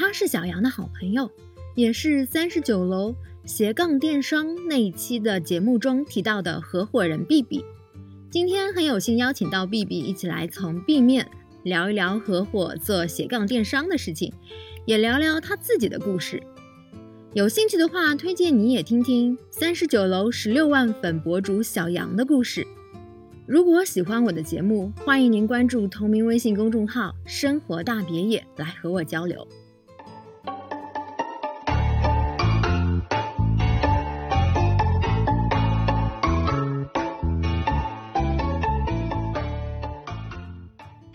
[0.00, 1.30] 他是小杨的好朋友，
[1.74, 7.62] 也是三十九楼斜杠电商那一期的节目中提到的合伙人 B B。
[8.30, 11.30] 今天很有幸邀请到 B B 一起来从 B 面
[11.64, 14.32] 聊一聊合伙做斜杠电商的事情，
[14.86, 16.42] 也聊聊他自己的故事。
[17.34, 22.66] 有兴趣的话，推荐你也听听三十九楼十六万粉博主小杨的故事。
[23.46, 29.46] 如果喜欢我的节目，欢迎您关注同名微信公众号“生活大别野”来和我交流。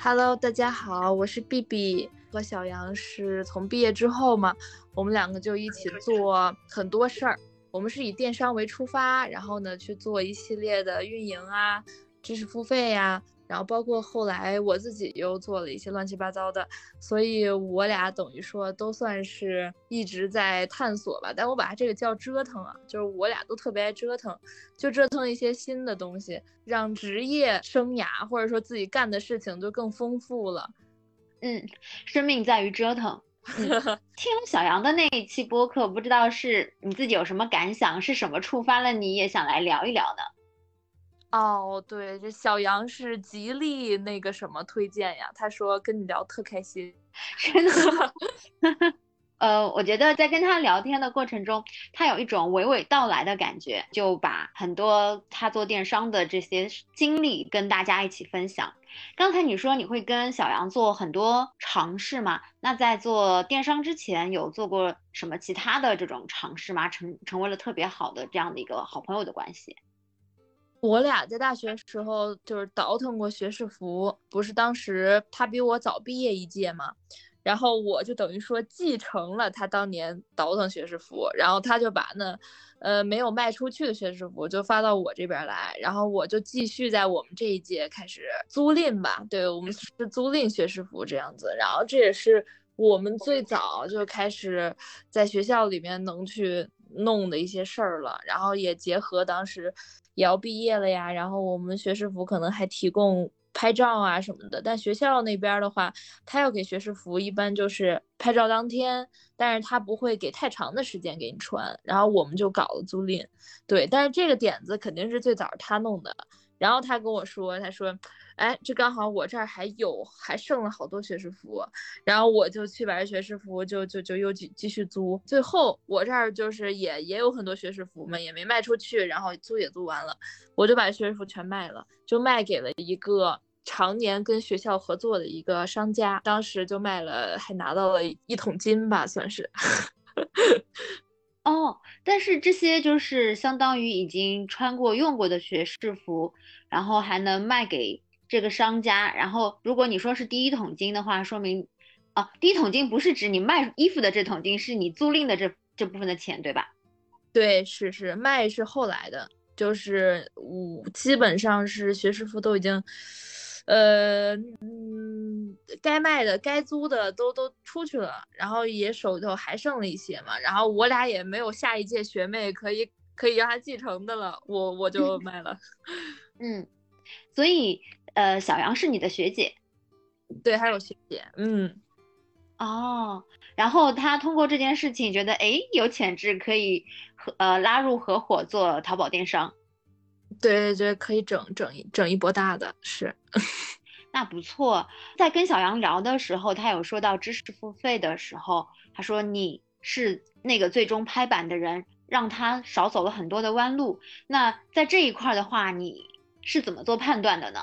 [0.07, 4.55] Hello，大家好，我是 B B，和小杨是从毕业之后嘛，
[4.93, 7.35] 我们两个就一起做很多事儿。
[7.71, 11.83] 我们是以电商为出发，然后呢去做一系列的运营啊。
[12.21, 16.67] 知识付费呀，然后包括后来我自己又做了一些乱七八糟的，
[16.99, 21.33] 所以我俩等于说都算是一直在探索吧。
[21.35, 24.37] 但我把它这个叫折腾啊，就是我俩都特别爱折腾，
[24.77, 30.69] 就折腾一些新的东西，让职业生涯或者说自己干的事情就更丰富了。
[31.41, 31.67] 嗯，
[32.05, 33.21] 生命在于折腾。
[33.45, 40.23] 听小杨的那一期播客，不知道是你自己有什么感想，是什么触发了你也想来聊一聊呢？
[41.35, 46.93] 哦，对，这小杨是极力那个什么推荐呀，他说跟你聊特开心，
[47.37, 48.13] 真的。
[49.37, 58.73] 呃，我觉得在跟他聊天的过程中，他有一种娓娓道来的感觉，就把很多他做电商的这些经历跟大家一起分享。
[59.17, 62.39] 刚才你说你会跟小杨做很多尝试吗？
[62.61, 66.87] 那在做电商之前有做过什么其他的这种尝试吗？
[66.87, 69.75] 成成为了特别好的这样的一个好朋友的关系。
[70.85, 76.93] 我俩在大学时候就是倒腾过学士服，不是当时他比我早毕业一届嘛，
[77.43, 82.37] 然后我就等于说继承了他当年倒腾学士服，然后他就把那，
[82.79, 94.75] 呃没有卖出去的学士服就发到我这边来，然后我就继续在我们这一届开始租赁吧，对我们是租赁学士服这样子，然后这也是我们最早就开始
[95.09, 99.73] 在学校里面能去弄的一些事儿了，然后也结合当时。
[100.15, 105.93] 也要毕业了呀，然后我们学士服可能还提供拍照啊什么的，但学校那边的话，
[106.25, 113.25] 他要给学士服，一般就是拍照当天，但是他不会给太长的时间给你穿，然后我们就搞了租赁，
[113.67, 116.15] 对，但是这个点子肯定是最早他弄的。
[116.57, 117.93] 然后他跟我说，他说，
[118.35, 121.63] 哎，这刚好我这儿还有，还剩了好多学士服，
[122.03, 125.21] 然后我就去把这学士服就就就又继继续租。
[125.25, 130.17] 最后我这儿就是也也有很多学士服嘛，也没卖出去，然后租也租完了，
[130.55, 139.49] 我就把学士服全卖了，就卖给了一个常年跟学校合作的一个商家，当时就卖了，还拿到了一桶金吧，算是。
[141.43, 146.33] 哦，但是这些就是相当于已经穿过、用过的学士服，
[146.69, 149.13] 然后还能卖给这个商家。
[149.13, 151.67] 然后，如果你说是第一桶金的话，说明，
[152.13, 156.73] 啊，第一桶金不是指你卖衣服的这桶金，是你租赁的这这部分的钱，对吧？
[157.33, 162.83] 对，是是，卖是后来的，就是我基本上是学士服都已经。
[163.67, 175.57] 呃嗯，该卖的、该租的都都出去了，然后也手头还剩了一些嘛，然后我俩也没有下一届学妹可以可以让她继承的了，我我就 卖了。
[176.39, 176.67] 嗯，
[177.33, 177.81] 所以
[178.15, 179.55] 呃，小杨是你的学姐，
[180.43, 181.79] 对，还有学姐，嗯，
[182.57, 183.23] 哦，
[183.55, 189.53] 然后他通过这件事情觉得哎有潜质，可以和呃拉入合伙做淘宝电商。
[190.41, 193.15] 对对，可以整整一整一波大的，是，
[194.11, 194.87] 那不错。
[195.17, 203.99] 在跟小杨聊的时候，他有说到知识付费的时候，他说你是那个最终拍板的人，让他少走了很多的弯路。
[204.27, 206.01] 那在这一块的话，你
[206.41, 207.59] 是怎么做判断的呢？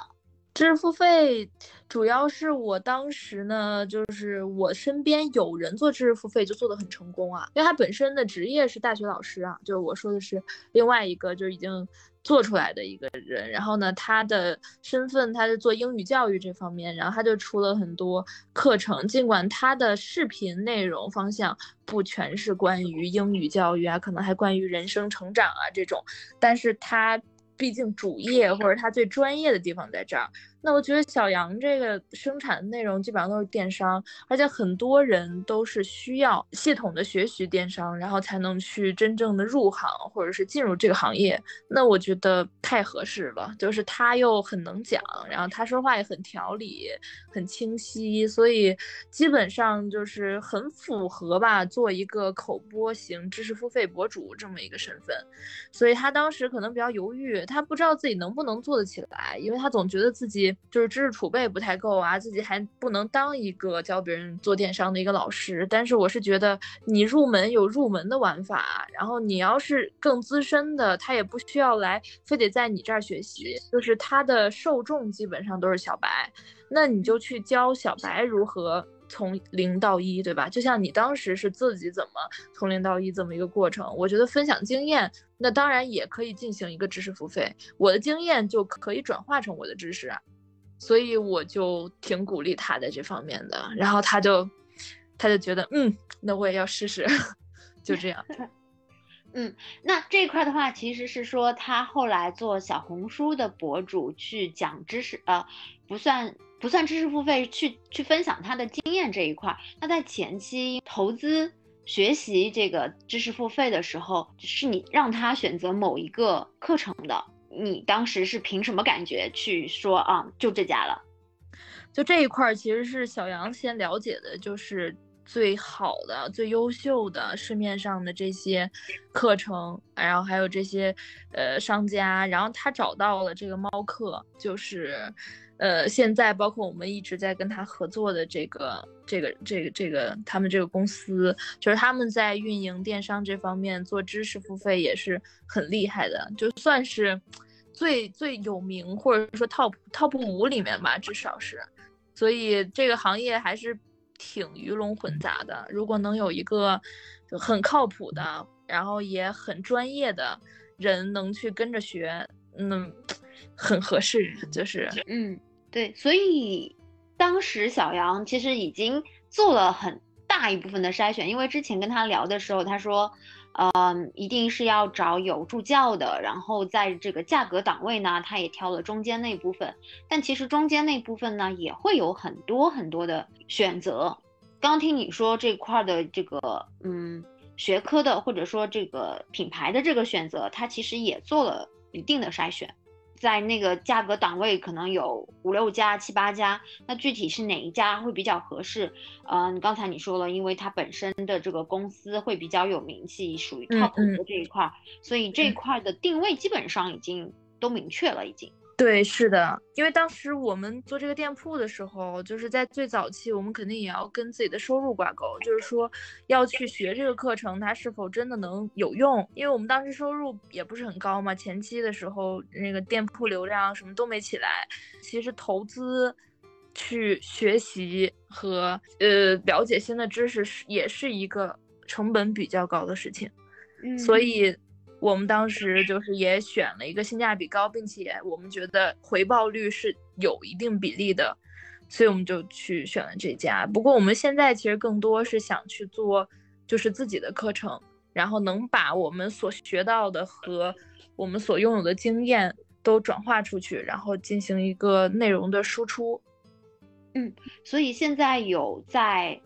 [0.54, 1.50] 知识付费
[1.88, 11.86] 主要是我当时呢，就是我身边有人做知识付费就做得很成功啊，因为他本身的职业是大学老师啊，就是我说的是另外一个，就是已经。
[12.24, 19.08] 做出来的一个人，然后呢，他的身份他是做英语教育这方面，然后他就出了很多课程。
[19.08, 26.00] 尽管他的视频内容方向不全是关于英语教育啊，可能还关于人生成长啊这种，
[26.38, 27.20] 但是他
[27.62, 30.28] 毕竟主业或者他最专业的地方在这儿，
[30.64, 41.42] 那我觉得小杨这个生产的内容基本上都是电商，而且很多人都是需要系统的学习电商，然后才能去真正的入行或者是进入这个行业。
[41.68, 46.88] 那我觉得太合适了，就是他又很能讲，然后他说话也很条理、
[47.28, 48.76] 很清晰，所以
[49.10, 55.16] 基本上就是很符合吧，做一个口播型知识付费博主这么一个身份。
[55.72, 60.51] 所以他当时可能比较犹豫，他不知道自己能不能做得起来，因为他总觉得自己。
[60.70, 65.66] 就是知识储备不太够啊，自己还不能当一个教别人做电商的一个老师。
[65.68, 73.56] 但是我是觉得，你入门有入门的玩法，然后你要是更资深的，他也不需要来，非得在你这儿学习。
[73.70, 76.32] 就是他的受众基本上都是小白，
[76.68, 80.48] 那你就去教小白如何从零到一，对吧？
[80.48, 82.10] 就像你当时是自己怎么
[82.54, 90.18] 从零到一这么一个过程，我觉得分享经验，那当然也可以进行一个知识付费，我的经验就可以转化成我的知识啊。
[90.82, 94.50] 所以我就挺鼓励他的这方面的，然后他就，
[95.16, 97.06] 他就觉得，嗯，那我也要试试，
[97.84, 98.24] 就这样。
[99.32, 105.46] 嗯，那这一块的话，其实是说他后来做小红书的博主去讲知识，呃，
[105.86, 109.56] 不算不算知识付费，去去分享他的经验这一块。
[109.80, 111.52] 那在前期投资
[111.86, 117.24] 学习这个知识付费的时候，是你让他选择某一个课程的。
[117.54, 120.26] 你当时是凭什么感觉去说啊？
[120.38, 121.02] 就这家了？
[121.92, 124.96] 就这一块儿，其实是小杨先了解的，就是
[125.26, 128.70] 最好的、最优秀的市面上的这些
[129.12, 130.94] 课程，然后还有这些
[131.32, 135.12] 呃商家，然后他找到了这个猫课，就是
[135.62, 147.20] 呃现在包括我们一直在跟他合作的这个这个这个这个他们这个公司，就是他们在运营电商这方面做知识付费也是很厉害的，就算是。
[147.74, 151.58] 最最有名，或者说 top top 五里面吧，至少是，
[152.14, 153.76] 所以这个行业还是
[154.18, 155.66] 挺鱼龙混杂的。
[155.70, 156.78] 如果能有一个
[157.40, 160.38] 很靠谱的，然后也很专业的
[160.76, 162.86] 人能去跟着学，那
[163.56, 164.30] 很合适。
[164.52, 165.40] 就是，嗯，
[165.72, 165.92] 对。
[165.96, 166.76] 所以
[167.16, 173.10] 当时小杨其实已经做了很大一部分的筛选，因为之前跟他聊的时候，他说。
[173.54, 179.74] 嗯，一定是要找有助教的，然后在这个价格档位呢，他也挑了中间那部分。
[180.08, 184.16] 但其实中间那部分呢，也会有很多很多的选择。
[184.58, 187.22] 刚听你说这块的这个，嗯，
[187.58, 192.74] 学科的或者说这个品牌的这个选择，他其实也做了一定的筛选。
[193.22, 198.92] 在那个价格档位可能有五六家、七八家，那具体是哪一家会比较合适？
[199.30, 204.72] 嗯，刚才你说了，因为它本身的这个公司会比较有名气，属于 top 的这一块，
[205.02, 208.52] 所以这一块的定位基本上已经都明确了，已经。
[208.82, 215.88] 对，是的，因为当时我们做这个店铺的时候，就是在最早期，我们肯定也要跟自己的收入挂钩，就是说
[216.26, 219.24] 要去学这个课程，它是否真的能有用？
[219.34, 224.48] 因为我们当时收入也不是很高嘛，前期的时候那个店铺流量什么都没起来，
[225.00, 226.12] 其实投资
[226.74, 231.56] 去学习和呃了解新的知识是也是一个
[231.86, 233.30] 成本比较高的事情，
[233.96, 234.56] 所以。
[235.02, 241.36] 我们当时就是也选了一个性价比高，并且我们觉得回报率是有一定比例的，
[241.88, 243.66] 所以我们就去选了这家。
[243.66, 246.28] 不过我们现在其实更多是想去做，
[246.68, 247.80] 就是自己的课程，
[248.12, 250.72] 然后能把我们所学到的和
[251.16, 256.22] 我们所拥有的经验都转化出去，然后进行一个内容的输出。
[257.14, 257.32] 嗯，
[257.64, 259.40] 所以现在有在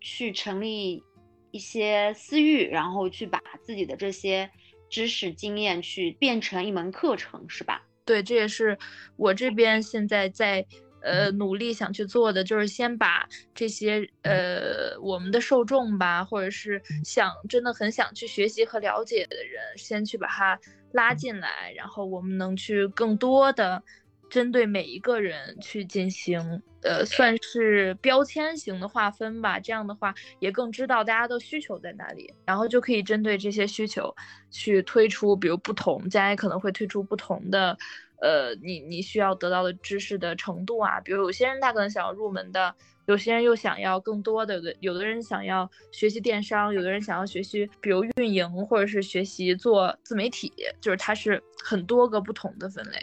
[0.00, 1.02] 去成立
[1.50, 4.48] 一些私域，然后去把自己的这些。
[4.96, 7.82] 知识经验去变成一门课程是吧？
[8.06, 8.78] 对，这也是
[9.16, 10.64] 我这边现在在
[11.02, 20.58] 呃努力想去做的，就是先把这些呃我们的受众吧，或者是想真的很想去学习和了解的人，先去把他
[20.92, 23.82] 拉进来，然后我们能去更多的。
[24.28, 26.40] 针对每一个人去进行，
[26.82, 29.58] 呃，算是标签型的划分吧。
[29.60, 34.14] 这样的话，也更知道大家的需求在哪里，然后就可以针对这些需求
[34.50, 37.76] 去推出，比如不同，将来可能会推出不同的，
[38.20, 41.00] 呃，你你需要得到的知识的程度啊。
[41.00, 42.74] 比如有些人他可能想要入门的，
[43.06, 53.00] 有些人又想要更多的，有的人想要学习电商，有的人想要学习，比如运营或者是学习做自媒体，就是它是很多个不同的分类。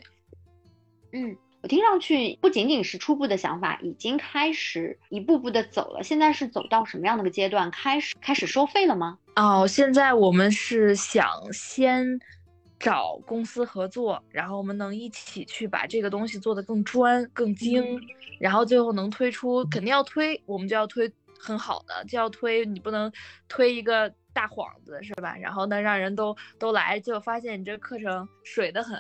[1.14, 6.04] 嗯，我听上去不仅仅是初步的想法，已经开始一步步的走了。
[6.04, 7.70] 现在是走到什么样的个阶段？
[7.70, 9.20] 开始开始收费了吗？
[9.36, 12.20] 哦，现在我们是想先
[12.80, 18.00] 找公司合作，然后我们能一起去把这个东西做得更专、更精，
[18.40, 23.12] 然后最后能推出，肯定要推，我们就要推很好的，就要推，你不能
[23.48, 25.36] 推一个大幌子，是吧？
[25.38, 29.00] 然后呢，让人都都来，结果发现你这课程水得很，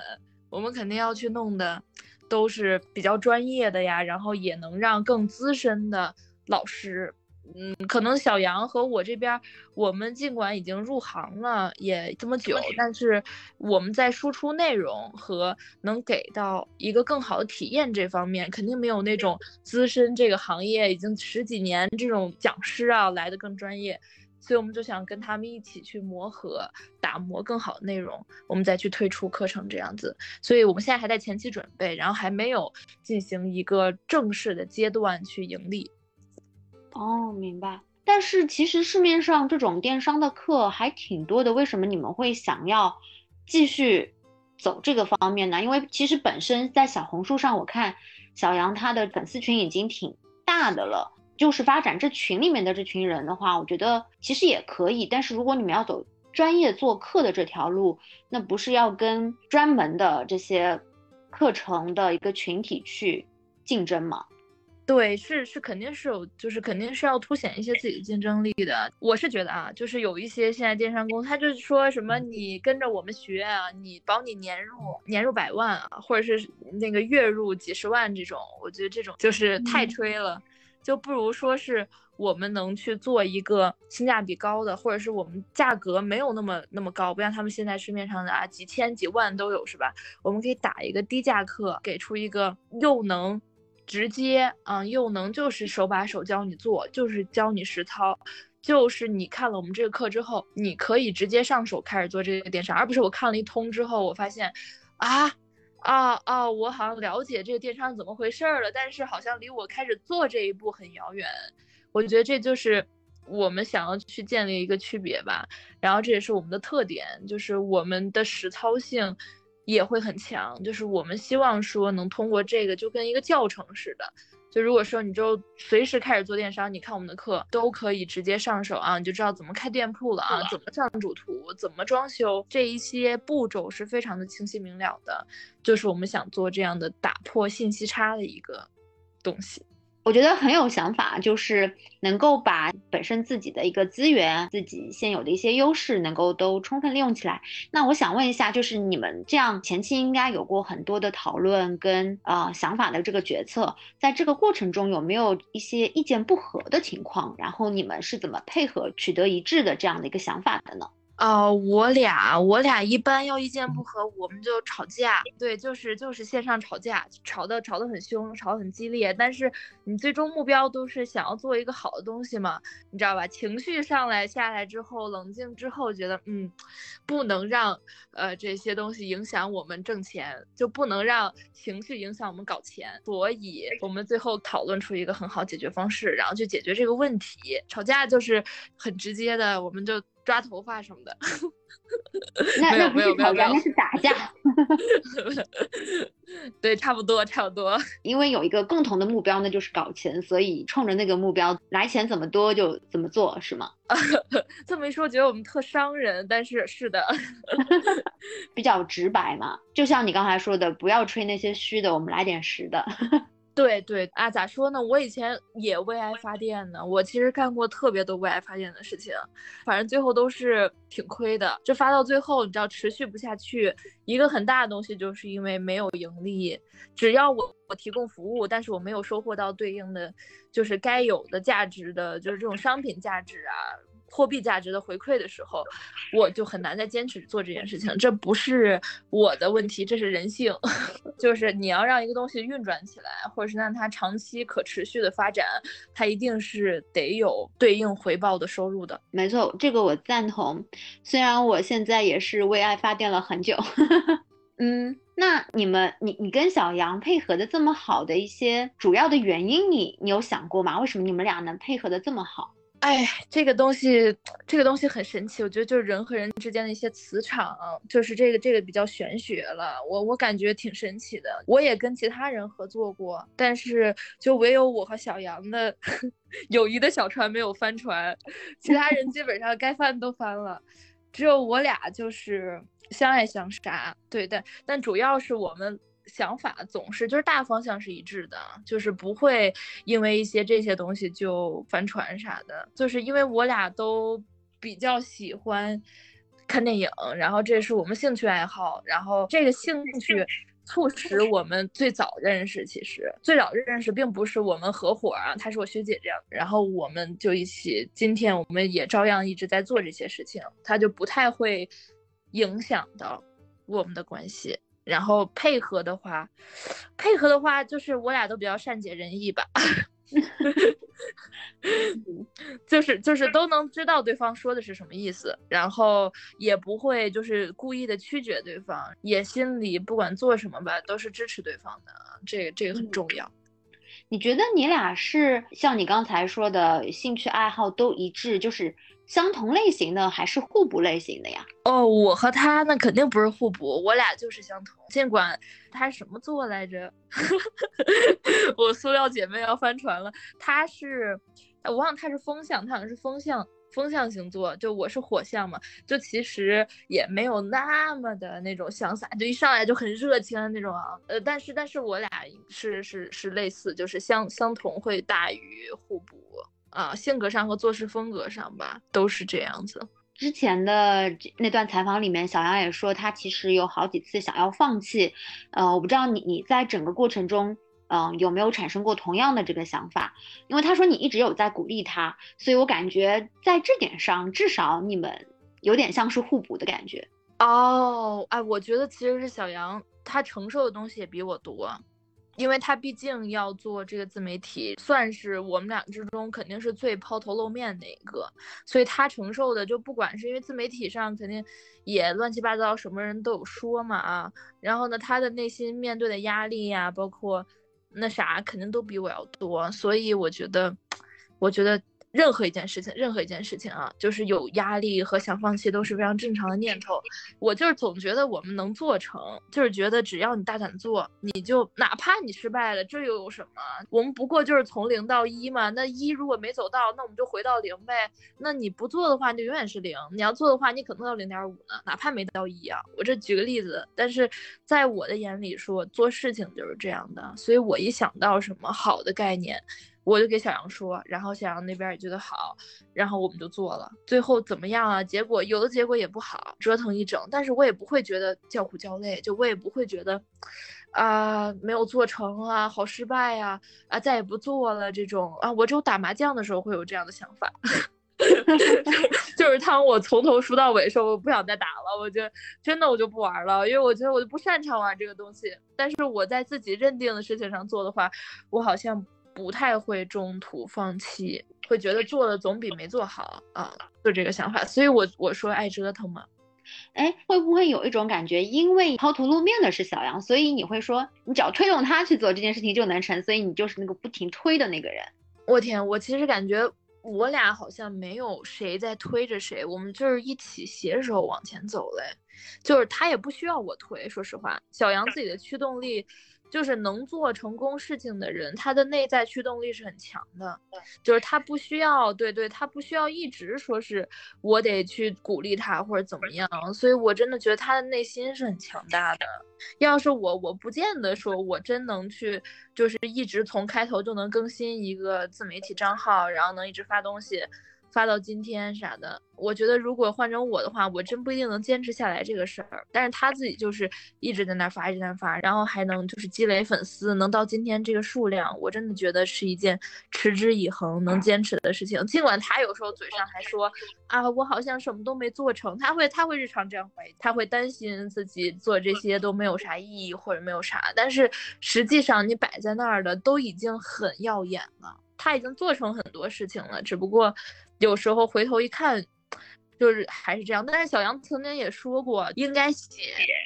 [0.53, 1.81] 我们肯定要去弄的
[2.29, 6.13] 都是比较专业的呀，然后也能让更资深的
[6.45, 7.12] 老师。
[7.55, 9.41] 嗯，可能小杨和我这边，
[9.74, 13.22] 我们尽管已经入行了也这么久，但是
[13.57, 24.00] 我们在输出内容和能给到一个更好的体验这方面，肯定没有那种资深这个行业已经十几年这种讲师啊来的更专业。
[24.43, 26.69] 所以我们就想跟他们一起去磨合，
[27.00, 30.17] 打磨更好的内容，我们再去推出课程这样子。
[30.41, 35.89] 所以我们现在还在前期准备，然后还没有进行一个正式的阶段去盈利。
[36.91, 37.79] 哦，明白。
[38.03, 42.97] 但是其实市面上这种电商的课还挺多的，为什么你们会想要
[43.47, 44.13] 继续
[44.59, 45.63] 走这个方面呢？
[45.63, 47.95] 因为其实本身在小红书上，我看
[48.35, 51.13] 小杨他的粉丝群已经挺大的了。
[51.37, 55.05] 就是发展这群里面的这群人的话，我觉得其实也可以。
[55.05, 57.97] 但是如果你们要走专业做客的这条路，
[58.29, 60.79] 那不是要跟专门的这些
[61.29, 63.25] 课程的一个群体去
[63.65, 64.25] 竞争吗？
[64.85, 68.91] 对，是是，肯定是有，就是肯定是要凸显一些自己的竞争力的。
[68.99, 74.75] 我是觉得啊，就是有一些现在电商公司，他就是说什么你跟着我们学啊，你保你年入
[75.05, 76.49] 年入百万啊，或者是
[76.81, 80.41] 那个月入几十万这种，我觉得这种就是太吹了，
[80.83, 81.87] 就不如说是
[82.17, 89.91] 我们能去做一个性价比高的，或者是我们价格没有那么那么高，不像他们现在市面上的啊几千几万都有，是吧？
[90.21, 93.41] 我们可以打一个低价课，给出一个又能。
[93.85, 98.17] 直接啊，又能就是手把手教你做，就是教你实操，
[98.61, 104.49] 就是你看了我们这个课之后，你可以直接上手开始做这个电商，而不是我看了一通之后，我发现，
[104.95, 105.29] 啊
[105.83, 111.27] 啊啊，我好像了解这个电商怎么回事了，但是好像离我开始做这一步很遥远。
[111.91, 112.85] 我觉得这就是
[113.27, 115.47] 我们想要去建立一个区别吧，
[115.79, 119.15] 然后这也是我们的特点，就是我们的实操性。
[119.65, 124.13] 也会很强，就是我们希望说能通过这个，就跟一个教程似的。
[124.53, 135.25] 就如果说你就随时开始做电商，你看我们的课都可以直接上手啊，你就知道怎么开店铺了啊，怎么上主图，怎么装修，这一些步骤是非常的清晰明了的。
[135.63, 138.63] 就是我们想做这样的打破信息差的一个
[139.24, 139.65] 东西。
[140.03, 147.41] 我觉得很有想法，就是能够把本身自己的一个资源、自己现有的一些优势，能够都充分利用起来。
[147.72, 157.33] 那我想问一下，就是你们这样前期应该有过很多的讨论跟呃想法的这个决策，在这个过程中有没有一些意见不合的情况？
[157.38, 160.88] 然后你们是怎么配合取得一致的这样的一个想法的呢？
[161.24, 165.22] 哦，我俩我俩一般要意见不合，我们就吵架。
[165.39, 169.13] 对，就是就是线上吵架，吵得吵得很凶，吵得很激烈。
[169.13, 169.50] 但是
[169.86, 172.60] 你最终目标都是想要做一个好的东西嘛，
[172.92, 173.25] 你知道吧？
[173.25, 176.51] 情绪上来下来之后，冷静之后，觉得嗯，
[177.06, 177.80] 不能让
[178.12, 183.00] 呃这些东西影响我们挣钱，就不能让情绪影响我们搞钱。
[183.06, 187.38] 所以我们最后讨论出一个很好解决方式，然后去解决这个问题。
[187.70, 188.44] 吵架就是
[188.77, 190.03] 很直接的，我们就。
[190.25, 191.18] 抓头发什么的，
[192.62, 194.12] 那那不是吵架，那是打架。
[196.62, 197.77] 对，差不多，差不多。
[198.01, 203.70] 因为有一个共同的目标，那就是搞钱，所以冲着那个目标来钱怎么多就怎么做，是吗？
[204.65, 207.06] 这么一说，觉得我们特伤人，但是是的，
[208.56, 209.58] 比较直白嘛。
[209.74, 212.84] 就像你刚才说的，不要吹那些虚的，我们来点实的。
[213.55, 214.81] 对对啊，咋说呢？
[214.81, 216.83] 我以前也为爱发电呢。
[216.83, 219.13] 我其实干过特别多为爱发电的事情，
[219.63, 221.60] 反正最后都是挺亏的。
[221.63, 223.74] 就发到最后，你知道持续不下去，
[224.05, 226.60] 一个很大的东西就是因为没有盈利。
[226.95, 230.12] 只要我我提供服务，但是我没有收获到对应的，
[230.51, 233.53] 就是该有的价值的，就是这种商品价值啊。
[234.13, 235.63] 货币价值的回馈的时候，
[236.15, 237.91] 我就很难再坚持做这件事情。
[237.98, 238.79] 这不是
[239.10, 240.53] 我的问题，这是人性。
[241.17, 245.46] 就是你要让一个东西运转起来，或者是让它长期可持续的发展，
[245.96, 249.00] 它一定是得有对应回报的收入的。
[249.10, 250.63] 没错，这个我赞同。
[251.03, 253.58] 虽然我现在也是为爱发电了很久。
[254.60, 260.79] 嗯，那你们，你你跟小杨配合的这么好的一些主要的原因，你你有想过吗？
[260.79, 262.53] 为什么你们俩能配合的这么好？
[262.83, 264.13] 哎，这个东西，
[264.45, 265.41] 这个东西很神奇。
[265.41, 269.77] 我觉得就是人和人之间的一些磁场，就是这个这个比较玄学了。
[269.89, 271.29] 我我感觉挺神奇的。
[271.47, 275.73] 我也跟其他人合作过，但是就唯有我和小杨的
[276.51, 278.13] 友谊的小船没有翻船，
[278.59, 280.61] 其他人基本上该翻都翻了。
[281.13, 283.95] 只有我俩就是相爱相杀。
[284.09, 289.53] 对，但但主要是我们想法总是就是大方向是一致的，就是不会
[289.86, 292.67] 因为一些这些东西就翻船啥的。
[292.75, 294.22] 就是因为我俩都
[294.60, 295.81] 比较喜欢
[296.48, 300.25] 看电影，然后这是我们兴趣爱好，然后这个兴趣。
[300.65, 311.67] 促使我们最早认识，其实最早认识并不是我们合伙啊，她是我学姐这样，然后我们就一起，今天我们也照样一直在做这些事情，她就不太会
[312.31, 313.22] 影响到
[313.65, 314.57] 我们的关系。
[314.83, 316.29] 然后配合的话，
[316.97, 319.43] 配合的话就是我俩都比较善解人意吧。
[322.67, 331.91] 就是就是都能知道对方说的是什么意思，然后也不会就是故意的曲解对方，也心里不管做什么吧，都是支持对方的，
[332.25, 333.31] 这个这个很重要。
[334.09, 338.75] 你觉得你俩是像你刚才说的兴趣爱好都一致，就是
[339.05, 341.45] 相同类型的，还是互补类型的呀？
[341.65, 344.75] 哦，我和他那肯定不是互补，我俩就是相同。
[344.89, 345.38] 尽管
[345.72, 346.91] 他什么座来着？
[348.57, 350.12] 我塑料姐妹要翻船了。
[350.39, 351.19] 他是，
[351.65, 354.55] 我忘了他是风象，他好像是风象风象星座。
[354.55, 360.98] 就我是火象嘛，就其实也没有那么的那种潇洒，就一上来就很热情的那种啊。
[361.07, 362.10] 呃，但是但是我俩
[362.50, 366.23] 是是是类似，就是相相同会大于互补
[366.74, 369.88] 啊，性格上和做事风格上吧，都是这样子。
[370.15, 375.13] 之前的那段采访里面，小杨也说他其实有好几次想要放弃。
[375.51, 380.13] 呃，我不知道你你在整个过程中，嗯，有没有产生过同样的这个想法？
[380.48, 385.27] 因为他说你一直有在鼓励他，所以我感觉在这点上，至少你们
[385.62, 387.08] 有点像是互补的感觉。
[387.39, 391.70] 哦，哎，我觉得其实是小杨他承受的东西也比我多。
[392.35, 398.27] 因为他毕竟要做这个自媒体，算是我们俩之中肯定是最抛头露面的一个，
[398.65, 401.43] 所以他承受的就不管是因为自媒体上肯定
[401.83, 407.45] 也乱七八糟，什么人都有说嘛啊，然后呢，他的内心面对的压力呀，包括
[407.89, 410.75] 那啥，肯定都比我要多，所以我觉得，
[411.39, 411.81] 我觉得。
[412.13, 417.01] 任何一件事情，任何一件事情啊，就是有压力和想放弃都是非常正常的念头。
[417.39, 423.62] 我就是总觉得我们能做成，就是觉得只要你大胆做，你就哪怕你失败了，这又有什么？
[423.89, 425.72] 我们不过就是从零到一嘛。
[425.72, 428.12] 那一如果没走到，那我们就回到零呗。
[428.38, 432.79] 那你不做的话，你就永远是零；你要做的话，你可能到零点五呢，哪怕没到一啊。
[432.96, 434.29] 我这举个例子，但是
[434.66, 437.33] 在我的眼里说，做事情就是这样的。
[437.35, 439.59] 所以我一想到什么好的概念。
[440.03, 442.57] 我就给小杨说，然后小杨那边也觉得好，
[442.94, 443.89] 然后我们就做了。
[444.05, 445.03] 最后怎么样啊？
[445.03, 447.22] 结果有的结果也不好，折腾一整。
[447.31, 450.22] 但是我也不会觉得叫苦叫累，就我也不会觉得，
[450.92, 455.50] 啊，没有做成啊，好失败呀，啊，再也不做了这种啊。
[455.53, 457.50] 我只有打麻将的时候会有这样的想法，
[459.37, 462.22] 就是当我从头输到尾的时候，我不想再打了，我就
[462.61, 465.48] 真的我就不玩了，因为我觉得我就不擅长玩这个东西。
[465.77, 468.11] 但是我在自己认定的事情上做的话，
[468.50, 469.05] 我好像。
[469.33, 474.63] 不太会中途放弃，会觉得做了总比没做好啊，就这个想法。
[474.65, 476.25] 所以，我我说爱折腾嘛。
[476.93, 485.03] 哎，会不会有一种感觉，因为抛头露面的是小杨，所以你会说，你只要推动他去做这件事情就能成，所以你就是那个不停推的那个人。
[485.46, 486.67] 我天，我其实感觉
[487.01, 492.03] 我俩好像没有谁在推着谁，我们就是一起携手往前走嘞。
[492.63, 496.05] 就是他也不需要我推，说实话，小杨自己的驱动力。
[496.53, 500.59] 就是能做成功事情的人，他的内在驱动力是很强的。
[501.01, 504.07] 就是他不需要，对对，他不需要一直说是
[504.39, 506.48] 我得去鼓励他或者怎么样。
[506.72, 509.25] 所以我真的觉得他的内心是很强大的。
[509.79, 512.39] 要是我，我不见得说我真能去，
[512.75, 517.44] 就是一直从开头就能更新一个自媒体账号，然后能一直发东西。
[517.94, 522.84] 发到今天啥的，我觉得如果换成我的话，我真不一定能坚持下来这个事儿。
[522.92, 523.88] 但是他自己就是
[524.20, 529.79] 一直在那发，一直在那发，然后还能就是积累粉丝，能到今天这个数量，我真的觉得是一件
[530.10, 532.03] 持之以恒、能坚持的事情。
[532.08, 533.72] 尽管他有时候嘴上还说
[534.08, 541.29] 啊，我好像什么都没做成，他会他会日常这样怀疑，他会担心自己做这些都没有啥意义或者没有啥，但是
[541.60, 547.32] 实际上你摆在那儿的都已经很耀眼了，他已经做成很多事情了，只不过。
[547.79, 549.05] 有时候回头一看，
[549.79, 550.66] 就是还是这样。
[550.66, 553.01] 但是小杨曾经也说过，应该写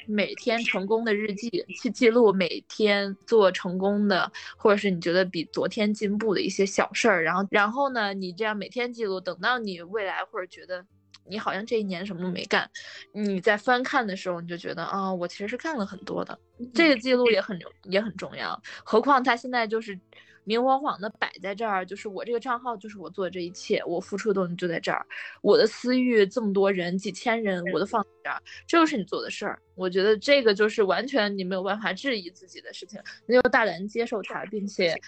[0.06, 7.24] 每天成功的日记，去记录每天做成功的，或者是你觉得比昨天进步的一些小事儿。
[7.24, 10.84] 然后，然后呢，你这样每天记录，等到你未来或者觉得
[11.26, 12.70] 你好像这一年什么都没干，
[13.12, 16.38] 你在翻看的时候，你就觉得啊，我其实是干了很多的。
[16.72, 18.60] 这个记录也很也很重要。
[18.84, 19.98] 何况他现在就是。
[20.48, 25.04] 明晃晃的摆在这儿，就是我这个账号就是我做的这一切，我付出的东西就在这儿，
[25.42, 29.60] 我的私域这么多人几千人我都放在这儿，这就是你做的事儿。
[29.74, 34.98] 我觉得这个就是完全你没有办法质疑自己的事情，你就大胆接受它，并且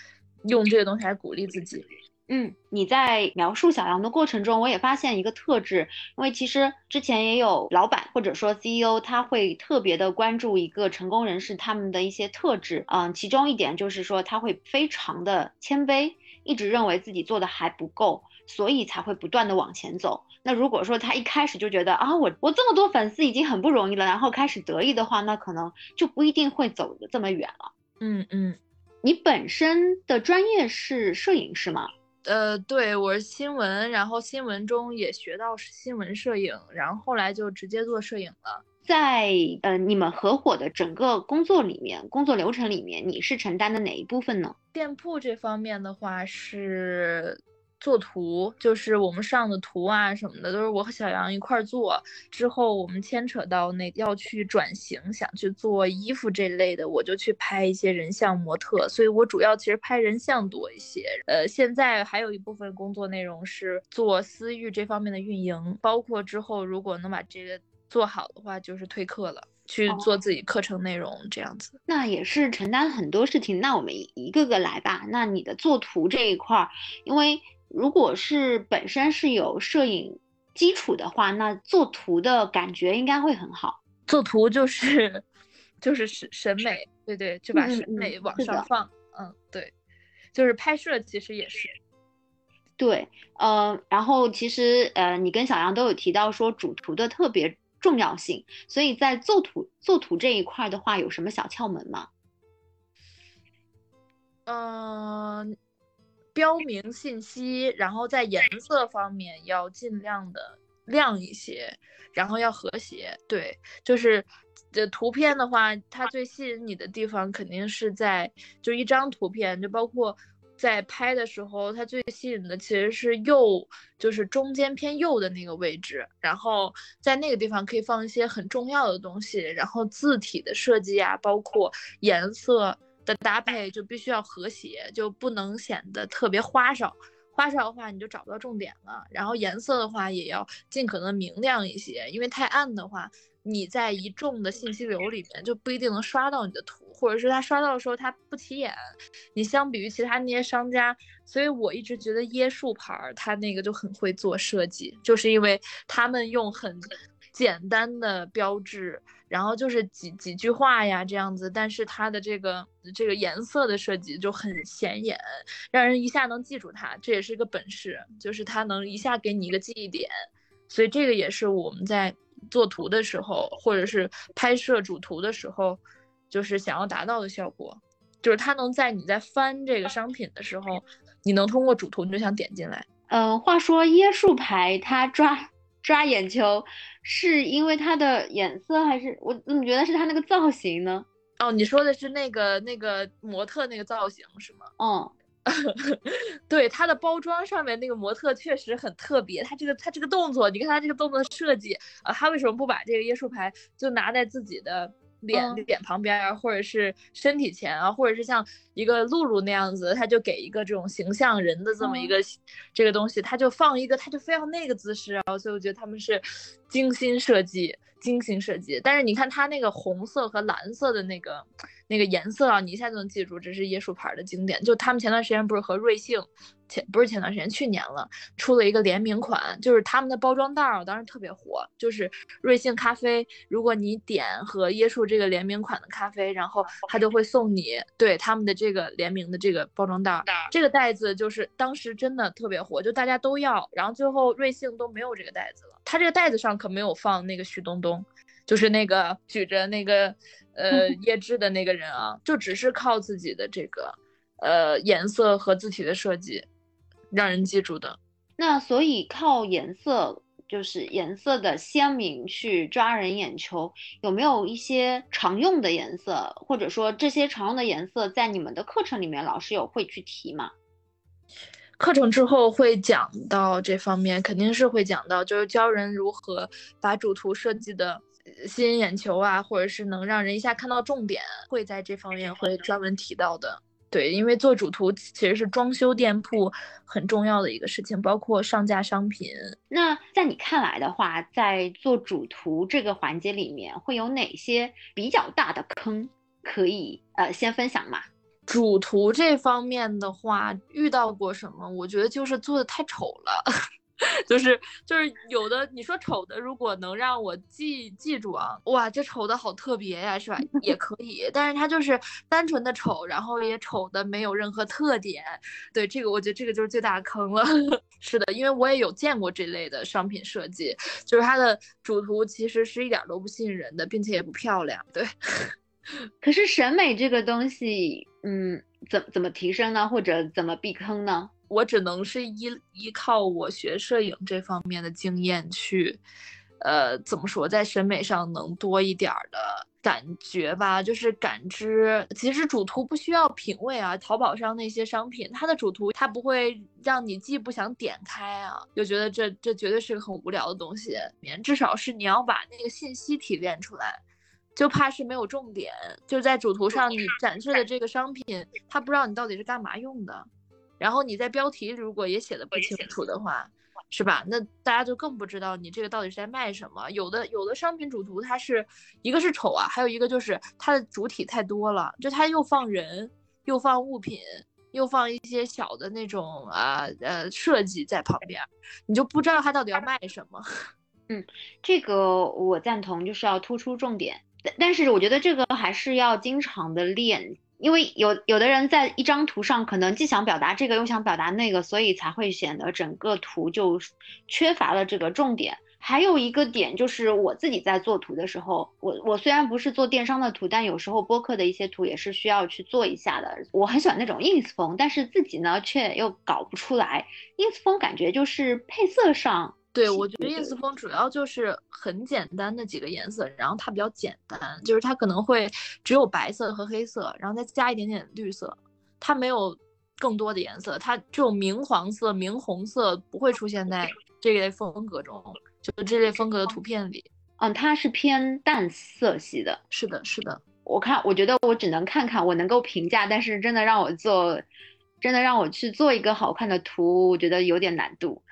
[0.45, 1.83] 用这个东西来鼓励自己。
[2.33, 16.15] 嗯，你在描述小杨的过程中，我也发现一个特质，因为其实之前也有老板或者说 CEO，他会特别的关注一个成功人士他们的一些特质，嗯，其中一点就是说他会非常的谦卑，
[16.45, 20.23] 一直认为自己做的还不够，所以才会不断的往前走。
[20.45, 27.73] 那如果说他一开始就觉得啊，我我这么多粉丝已经很不容易了，然后开始得意的话，那可能就不一定会走的这么远了。
[27.99, 28.57] 嗯嗯，
[29.03, 31.89] 你本身的专业是摄影师吗？
[32.25, 38.65] 呃，对，我是新闻，然后新闻中也学到新闻摄影，然后后来就直接做摄影了。
[38.83, 44.55] 在呃你们合伙的整个工作里面，工作流程里面，你是承担的哪一部分呢？
[44.73, 47.41] 店铺这方面的话是。
[47.81, 52.01] 做图就是我们上的图啊什么的，都是我和小杨一块儿做。
[52.31, 58.87] 之后我们牵扯到那要去转型，想去做衣服这类的，我就去拍一些人像模特。
[58.89, 61.07] 所以我主要其实拍人像多一些。
[61.27, 71.81] 呃，现在还有一部分工作内容是做私域这方面的运营，包括之后如果能把这个做好的话，就是推课了，去做自己课程内容这样子。
[71.87, 73.59] 那也是承担很多事情。
[73.59, 75.07] 那我们一个个来吧。
[75.09, 76.69] 那你的做图这一块儿，
[77.05, 77.41] 因为。
[77.71, 80.19] 如果是本身是有摄影
[80.55, 83.83] 基础的话，那做图的感觉应该会很好。
[84.07, 85.23] 做图就是
[85.81, 88.91] 就是审审美，对对，就把审美往上放。
[89.19, 89.73] 嗯，对，
[90.33, 91.69] 就是拍摄其实也是。
[92.77, 102.09] 对，呃，然后其实呃，你跟小杨都有提到说主图的特别重要性，所以在做图做图这一块的话，有什么小窍门吗？
[104.45, 105.57] 嗯。
[106.41, 111.71] 标明信息，然后在颜色方面要尽量的亮一些，
[112.15, 113.15] 然后要和谐。
[113.29, 114.25] 对，就是
[114.73, 120.17] 这图片的话，它最吸引你的地方肯定是在就一张图片，就包括
[120.57, 126.73] 在拍的时候，它最吸引的其实是右，就是中间偏右的那个位置，然后
[127.03, 132.75] 在那个地方可以放一些很重要的东西，然后字体的设计啊，包括颜色。
[133.05, 136.95] 的搭配就必须要和谐，就不能显得特别花哨。
[137.33, 139.03] 花哨的话，你就找不到重点了。
[139.11, 143.11] 然后颜色的话，也要尽可能明亮一些，因为太暗的话，
[143.43, 148.75] 你在一众的信息流里面就不一定能刷到你的图，或者是他刷到的时候他不起眼。
[149.35, 156.79] 你相比于其他那些商家，所以我一直觉得椰树牌儿它那个就很会做设计，就是因为他们用很
[157.33, 159.01] 简单的标志。
[159.31, 165.17] 然后就是几几句话呀，这样子，但是它的这个这个颜色的设计就很显眼，
[165.71, 170.11] 让人一下能记住它，这也是一个本事，就是它能一下给你一个记忆点，
[170.69, 172.13] 所以这个也是我们在
[172.51, 175.79] 做图的时候，或者是拍摄主图的时候，
[176.29, 177.81] 就是想要达到的效果，
[178.21, 180.83] 就是它能在你在翻这个商品的时候，
[181.23, 182.85] 你能通过主图你就想点进来。
[183.11, 185.50] 嗯，话说椰树牌它抓。
[185.83, 186.65] 抓眼球
[187.03, 191.05] 是因为它的颜色，还是我怎么觉得是它那个造型呢？
[191.39, 194.67] 哦，你说的是那个那个模特那个造型是吗？
[194.79, 195.11] 嗯，
[196.49, 204.93] 对，它的包装上面那个模特确实很特别，它这个它这个动作，你看它这个动作设计啊，它为什么不把这个椰树牌就拿在自己的？
[205.21, 212.17] 脸脸旁边啊，或者是身体前啊，或者是像一个露露那样子，他就给一个这种形象人的这么一个
[212.73, 216.21] 这个东西，他就放一个，他就非要那个姿势啊，所以我觉得他们是
[216.69, 217.77] 精心设计。
[218.01, 221.45] 精心设计，但是你看他那个红色和蓝色的那个
[221.91, 224.63] 那个颜色啊，你一下就能记住这是椰树牌的经典。
[224.63, 226.23] 就他们前段时间不是和瑞幸
[226.69, 232.09] 前不是前段时间去年了，出了一个联名款，就是他们的包装袋儿当时特别火，就是
[232.41, 245.81] 瑞幸咖啡，如果你点和椰树这个联名款的咖啡，然后他就会送你对他们的这个联名的这个包装袋儿，这个袋子就是当时真的特别火，就大家都要，然后最后瑞幸都没有这个袋子了。
[245.85, 248.05] 它这个袋子上可没有放那个许东东，
[248.47, 250.15] 就是那个举着那个
[250.55, 253.93] 呃 椰汁的那个人啊，就只是靠自己的这个
[254.43, 256.45] 呃颜色和字体的设计，
[257.11, 257.99] 让人记住的。
[258.37, 270.51] 那所以靠颜色，就是颜色的鲜明去抓人眼球，有没有一些常用的颜色，或者说这些常用的颜色在你们的课程里面，老师有会去提吗？
[271.77, 276.49] 课程之后会讲到这方面，肯定是会讲到，就是教人如何
[276.81, 278.01] 把主图设计的
[278.47, 283.63] 吸引眼球啊，或者是能让人一下看到重点，会在这方面会专门提到的。
[283.91, 286.53] 对，因为做主图其实是装修店铺
[286.85, 289.29] 很重要的一个事情，包括上架商品。
[289.69, 296.09] 那在你看来的话，在做主图这个环节里面，会有哪些比较大的坑
[296.43, 298.01] 可以呃先分享吗？
[298.47, 301.69] 主图这方面的话，遇到过什么？
[301.69, 303.53] 我觉得就是做的太丑了。
[304.27, 310.39] 就是就是有的你说丑的，如果能让我记记住啊，哇，这丑的好特别呀，是吧？
[310.63, 315.25] 也可以，但是它就是单纯的丑，然后也丑的没有任何特点。
[315.73, 317.45] 对这个，我觉得这个就是最大的坑了。
[318.01, 324.85] 是的，因为我也有见过这类的商品设计，就是它的主图其实是一点都不吸引人的，并且也不漂亮。
[324.93, 325.07] 对，
[326.21, 329.87] 可是审美这个东西，嗯，怎怎么提升呢？
[329.89, 331.29] 或者怎么避坑呢？
[331.51, 335.99] 我只能是依依靠我学摄影这方面的经验去，
[336.61, 339.39] 呃，怎么说，在审美上能多一点儿的
[339.83, 342.07] 感觉吧，就是感知。
[342.15, 350.97] 其实主图不需要品味啊，淘宝上那些商品，它的主图它不会让你既不想点开啊，又觉得这这绝对是个很无聊的东西。
[351.43, 354.01] 至少是你要把那个信息提炼出来，
[354.55, 355.73] 就怕是没有重点，
[356.07, 360.25] 就是在主图上你展示的这个商品，他不知道你到底是干嘛用的。
[360.81, 363.47] 然后你在标题如果也写的不清楚的话，
[363.91, 364.25] 是吧？
[364.27, 366.91] 那大家就更不知道你这个到底是在卖什么。
[366.91, 368.67] 有的有的商品主图它是
[369.03, 373.11] 一个是丑啊，还有一个就是它的主体太多了，就它又放人，
[373.45, 374.21] 又放物品，
[374.71, 378.41] 又放一些小的那种啊呃设计在旁边，
[378.87, 380.43] 你就不知道它到底要卖什么。
[381.11, 381.23] 嗯，
[381.63, 384.23] 这个我赞同，就是要突出重点。
[384.43, 387.37] 但但是我觉得这个还是要经常的练。
[387.61, 393.79] 因为有有的人在一张图上可能既想表达这个又想表达那个，所以才会显得整个图就
[394.27, 395.59] 缺乏了这个重点。
[395.83, 403.47] 还有一个点就是我自己在做图的时候，我我虽然不是做电商的图，但有时候播客的一些图也是需要去做一下的。
[403.53, 407.07] 我很喜欢那种 ins 风，但是自己呢却又搞不出来
[407.39, 409.55] ins 风，感觉就是配色上。
[409.73, 415.49] 对，我觉得 ins 风主要就是很简单的几个颜色，然后它比较简单，就是它可能会
[415.85, 418.57] 只有白色和黑色，然后再加一点点绿色，
[418.99, 419.57] 它没有
[419.99, 423.89] 更多的颜色，它这种明黄色、明红色不会出现在
[424.21, 425.23] 这类风格中，
[425.63, 427.05] 就这类风格的图片里。
[427.37, 429.59] 嗯，它是偏淡色系的。
[429.71, 430.41] 是的，是的。
[430.65, 434.41] 我看，我觉得我只能看看，我能够评价，但是真的让我做，
[435.01, 438.23] 真的让我去做一个好看的图，我觉得有点难度。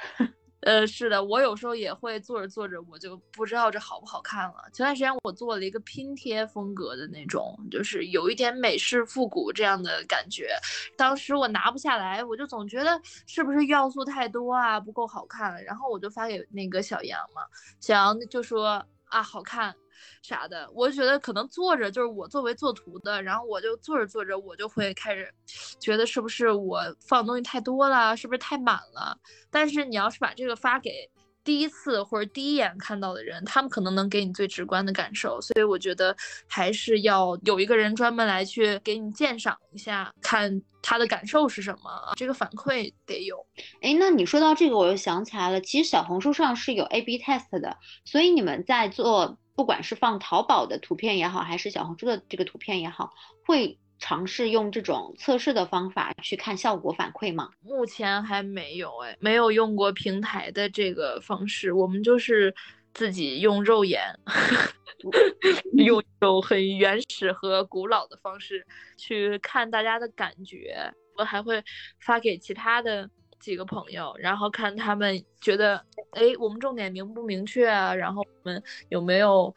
[0.60, 4.54] 呃，是的，我有时候也会做着做着，我就不知道这好不好看了。
[4.72, 10.50] 前段时间我做了一个拼贴风格的那种，就是有一点美式复古这样的感觉。
[10.96, 15.62] 当时我拿不下来，我就总觉得是不是要素太多啊，不够好看。
[15.64, 17.42] 然后我就发给那个小杨嘛，
[17.80, 19.74] 小杨就说啊，好看。
[20.22, 25.32] 啥的，我觉得可能做着就是我作为做图的，然后我就做着做着，我就会开始
[25.78, 29.18] 觉得是不是我放东西太多了，是不是太满了？
[29.50, 31.10] 但是你要是把这个发给
[31.44, 35.40] 第一次或者第一眼看到的人，他们可能能给你最直观的感受。
[35.40, 36.14] 所以我觉得
[36.46, 43.46] 还是要有一个人专门来去给你鉴赏一下，看他的感受是什么，这个反馈得有。
[43.80, 49.38] 哎，那你说到这个，我又想起来了，其实小红书上是有 A/B test 的，所以你们在做。
[49.58, 53.12] 不管是放淘宝的图片也好，还是小红书的这个图片也好，
[53.44, 57.50] 会尝试用这种测试的方法去看效果反馈吗？
[57.60, 62.54] 目前还没有，哎，没有用过平台的这个方式，我们就是
[62.94, 64.00] 自己用肉眼，
[65.74, 68.64] 用一种很原始和古老的方式
[68.96, 70.94] 去看大家的感觉。
[71.16, 71.60] 我还会
[71.98, 73.10] 发给其他的。
[73.40, 75.76] 几个朋友，然后看他们觉得，
[76.12, 77.94] 哎，我们重点明不明确啊？
[77.94, 79.54] 然后我们有没有，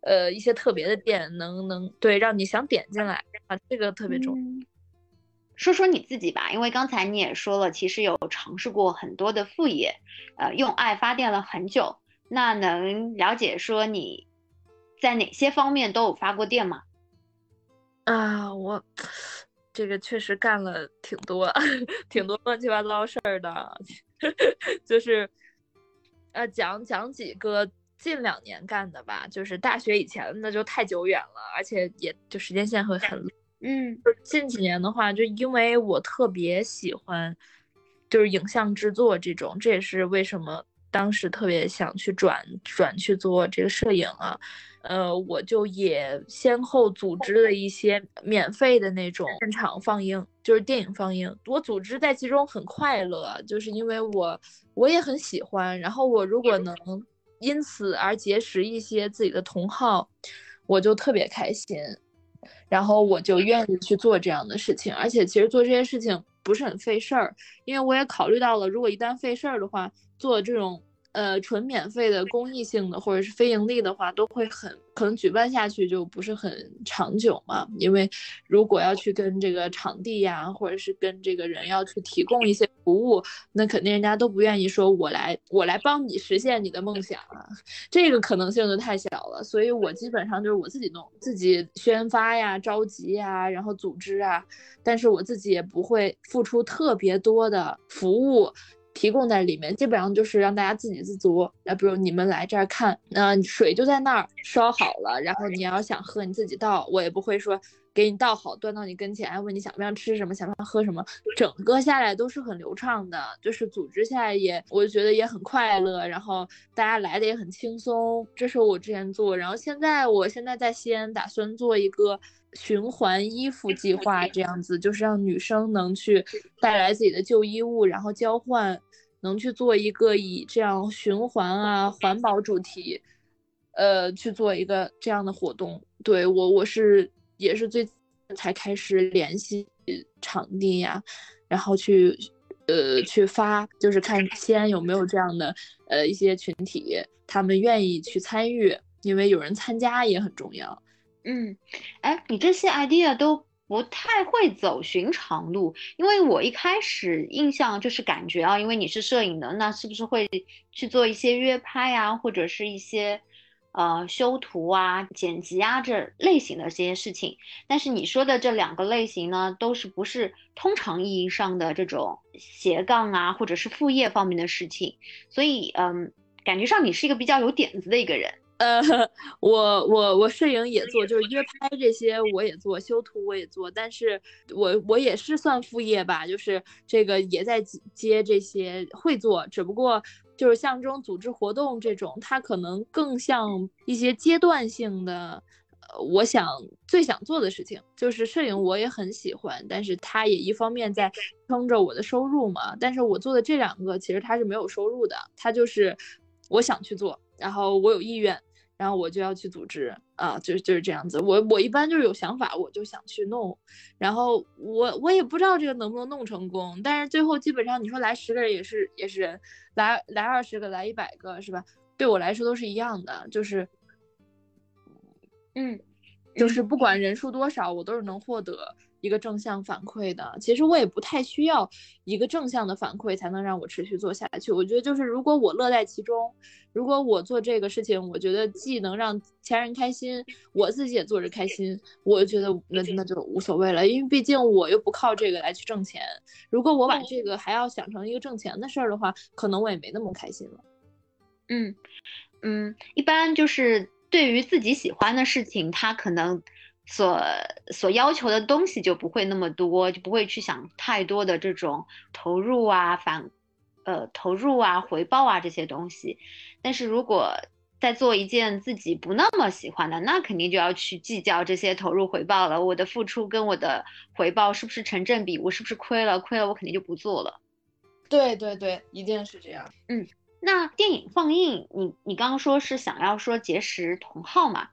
[0.00, 3.58] 呃，一些特别的店，能能对让你想点进来啊？
[3.68, 4.66] 这个特别重要。
[5.54, 9.94] 说说你自己吧，因为刚才你也说了，其实有尝试过很多的副业，
[10.36, 11.98] 呃，用爱发电了很久。
[12.28, 14.26] 那能了解说你
[15.00, 16.82] 在哪些方面都有发过电吗？
[18.04, 18.82] 啊，我。
[19.72, 21.50] 这个确实干了挺多，
[22.10, 23.80] 挺多乱七八糟事儿的，
[24.84, 25.28] 就是，
[26.32, 33.18] 呃，讲讲几个近两年干的吧，就是大学以前那就太久远了，而且也就时间线会很，
[33.60, 37.34] 嗯，近几年的话，就因为我特别喜欢，
[38.10, 44.38] 就是影像制作这种，这也是为什么当时特别想去转转去做这个摄影啊。
[44.82, 51.32] 呃，我就也先后组织了一些免费的那种现场放映，就是电影放映。
[51.46, 54.40] 我组织在其中很快乐，就是因为我
[54.74, 55.78] 我也很喜欢。
[55.78, 56.74] 然后我如果能
[57.38, 60.08] 因此而结识一些自己的同好，
[60.66, 61.78] 我就特别开心。
[62.68, 67.32] 然后我就愿意去做这样的事情，而且其实做这些事情不是很费事儿，
[67.64, 69.88] 因为我也考虑到了，如果一旦费事儿的话，
[70.22, 70.80] 做这种。
[71.14, 76.50] 呃，纯免费的公益性的或者是非盈利的话，都会很可能举办下去就不是很
[76.86, 77.68] 长久嘛。
[77.78, 78.08] 因为
[78.48, 87.44] 如果要去跟这个场地呀，或者是跟这个人要去提供一些服务，那肯定人家都不愿意说我来我来帮你实现你的梦想啊，
[87.90, 89.44] 这个可能性就太小了。
[89.44, 94.42] 所以我基本上就是我自己弄，自己宣发呀、召集呀，然后组织啊，
[94.82, 98.50] 但是我自己也不会付出特别多的服务。
[98.94, 101.48] 提供在里面，基本上就是让大家自给自足。
[101.64, 107.60] 那比如你们来这儿看，那水就在那儿烧好了，然后你要想喝，你自己倒，我也不会说
[107.94, 111.04] 给你倒好端到你跟前，问你想不想吃什么，想不想喝什么。
[111.36, 118.26] 整个下来都是很流畅的，就是组织下来也，我觉得也很快乐，然后大家来的也很轻松。
[118.34, 122.20] 这是我之前做，然后现在我现在在西安打算做一个。
[122.54, 126.24] 循环衣服计划这样子，就是让女生能去
[126.60, 128.78] 带来自己的旧衣物，然后交换，
[129.20, 133.00] 能去做一个以这样循环啊环保主题，
[133.72, 135.82] 呃，去做一个这样的活动。
[136.04, 137.88] 对我，我是也是最
[138.36, 139.66] 才开始联系
[140.20, 141.02] 场地呀，
[141.48, 142.16] 然后去
[142.66, 145.54] 呃去发，就是看西安有没有这样的
[145.88, 150.82] 呃一些群体，他们愿意去参与，因为有人参加也很重要。
[151.24, 151.56] 嗯，
[152.00, 160.28] 哎，你这些 idea 都不太会走寻常路，因为我一开始印象就是感觉啊，因为你是摄影的，那是不是会
[160.72, 163.20] 去做一些约拍啊，或者是一些
[163.70, 167.38] 呃修图啊、剪辑啊这类型的这些事情？
[167.66, 174.98] 但是你说的这两个类型呢，都是不是通常意义上的这种斜杠啊，或者是副业方面的事情，
[175.30, 176.12] 所以嗯，
[176.44, 178.41] 感觉上你是一个比较有点子的一个人。
[178.62, 178.80] 呃，
[179.40, 184.22] 我我我摄影也做，就是约拍这些我也做，修图我也做，但是
[184.54, 187.60] 我我也是算副业吧，就是这个也在
[187.92, 190.00] 接这些会做，只不过
[190.36, 195.42] 就是像这种组织活动这种，它可能更像一些阶段性的，
[195.80, 196.46] 呃，我想
[196.86, 201.10] 最想做的事情就是摄影，我也很喜欢，但是它也一方面在
[201.48, 205.96] 撑着我的收入嘛，但是我做的这两个其实它是没有收入的，它就是
[206.48, 208.40] 我想去做，然后我有意愿。
[208.82, 211.20] 然后我就要去组织啊，就是就是这样子。
[211.20, 213.56] 我我一般就是有想法，我就想去弄。
[213.96, 219.40] 然后我我也不知道这个能不能弄成功，但是最后基本上你说来十个人也是也是人，
[219.74, 221.64] 来来二十个来一百个是吧？
[221.96, 223.68] 对我来说都是一样的，就是
[225.54, 225.78] 嗯，
[226.34, 228.74] 就是不管人数多少，我都是能获得。
[229.02, 231.68] 一个正向反馈的，其实我也不太需要
[232.04, 234.52] 一个正向的反馈才能让我持续做下去。
[234.52, 236.32] 我觉得就是如果我乐在其中，
[236.72, 243.86] 如果我做这个事情，我觉得既能让前人开心，我自己也做着开心，我觉得那那就无所谓了。
[243.86, 246.02] 因为毕竟我又不靠这个来去挣钱。
[246.48, 250.60] 如果我把这个还要想成一个挣钱的事儿的话，可能我也没那么开心了。
[251.48, 251.74] 嗯
[252.42, 256.40] 嗯，一般就是对于自己喜欢的事情，他可能。
[256.86, 257.22] 所
[257.68, 263.30] 所要求的东西就不会那么多，就不会去想太多的这种投入啊、反
[263.84, 266.18] 呃投入啊、回报啊这些东西。
[266.60, 267.34] 但是如果
[267.80, 272.64] 在做一件自己不那么喜欢的，那肯定就要去计较这些投入回报了。
[272.64, 275.36] 我的付出跟我的回报是不是成正比？
[275.38, 276.20] 我是不是亏了？
[276.20, 277.40] 亏了我肯定就不做了。
[278.08, 279.68] 对对对，一定是这样。
[279.88, 280.06] 嗯，
[280.40, 284.68] 那电影放映，你你刚刚说是想要说结识同好嘛？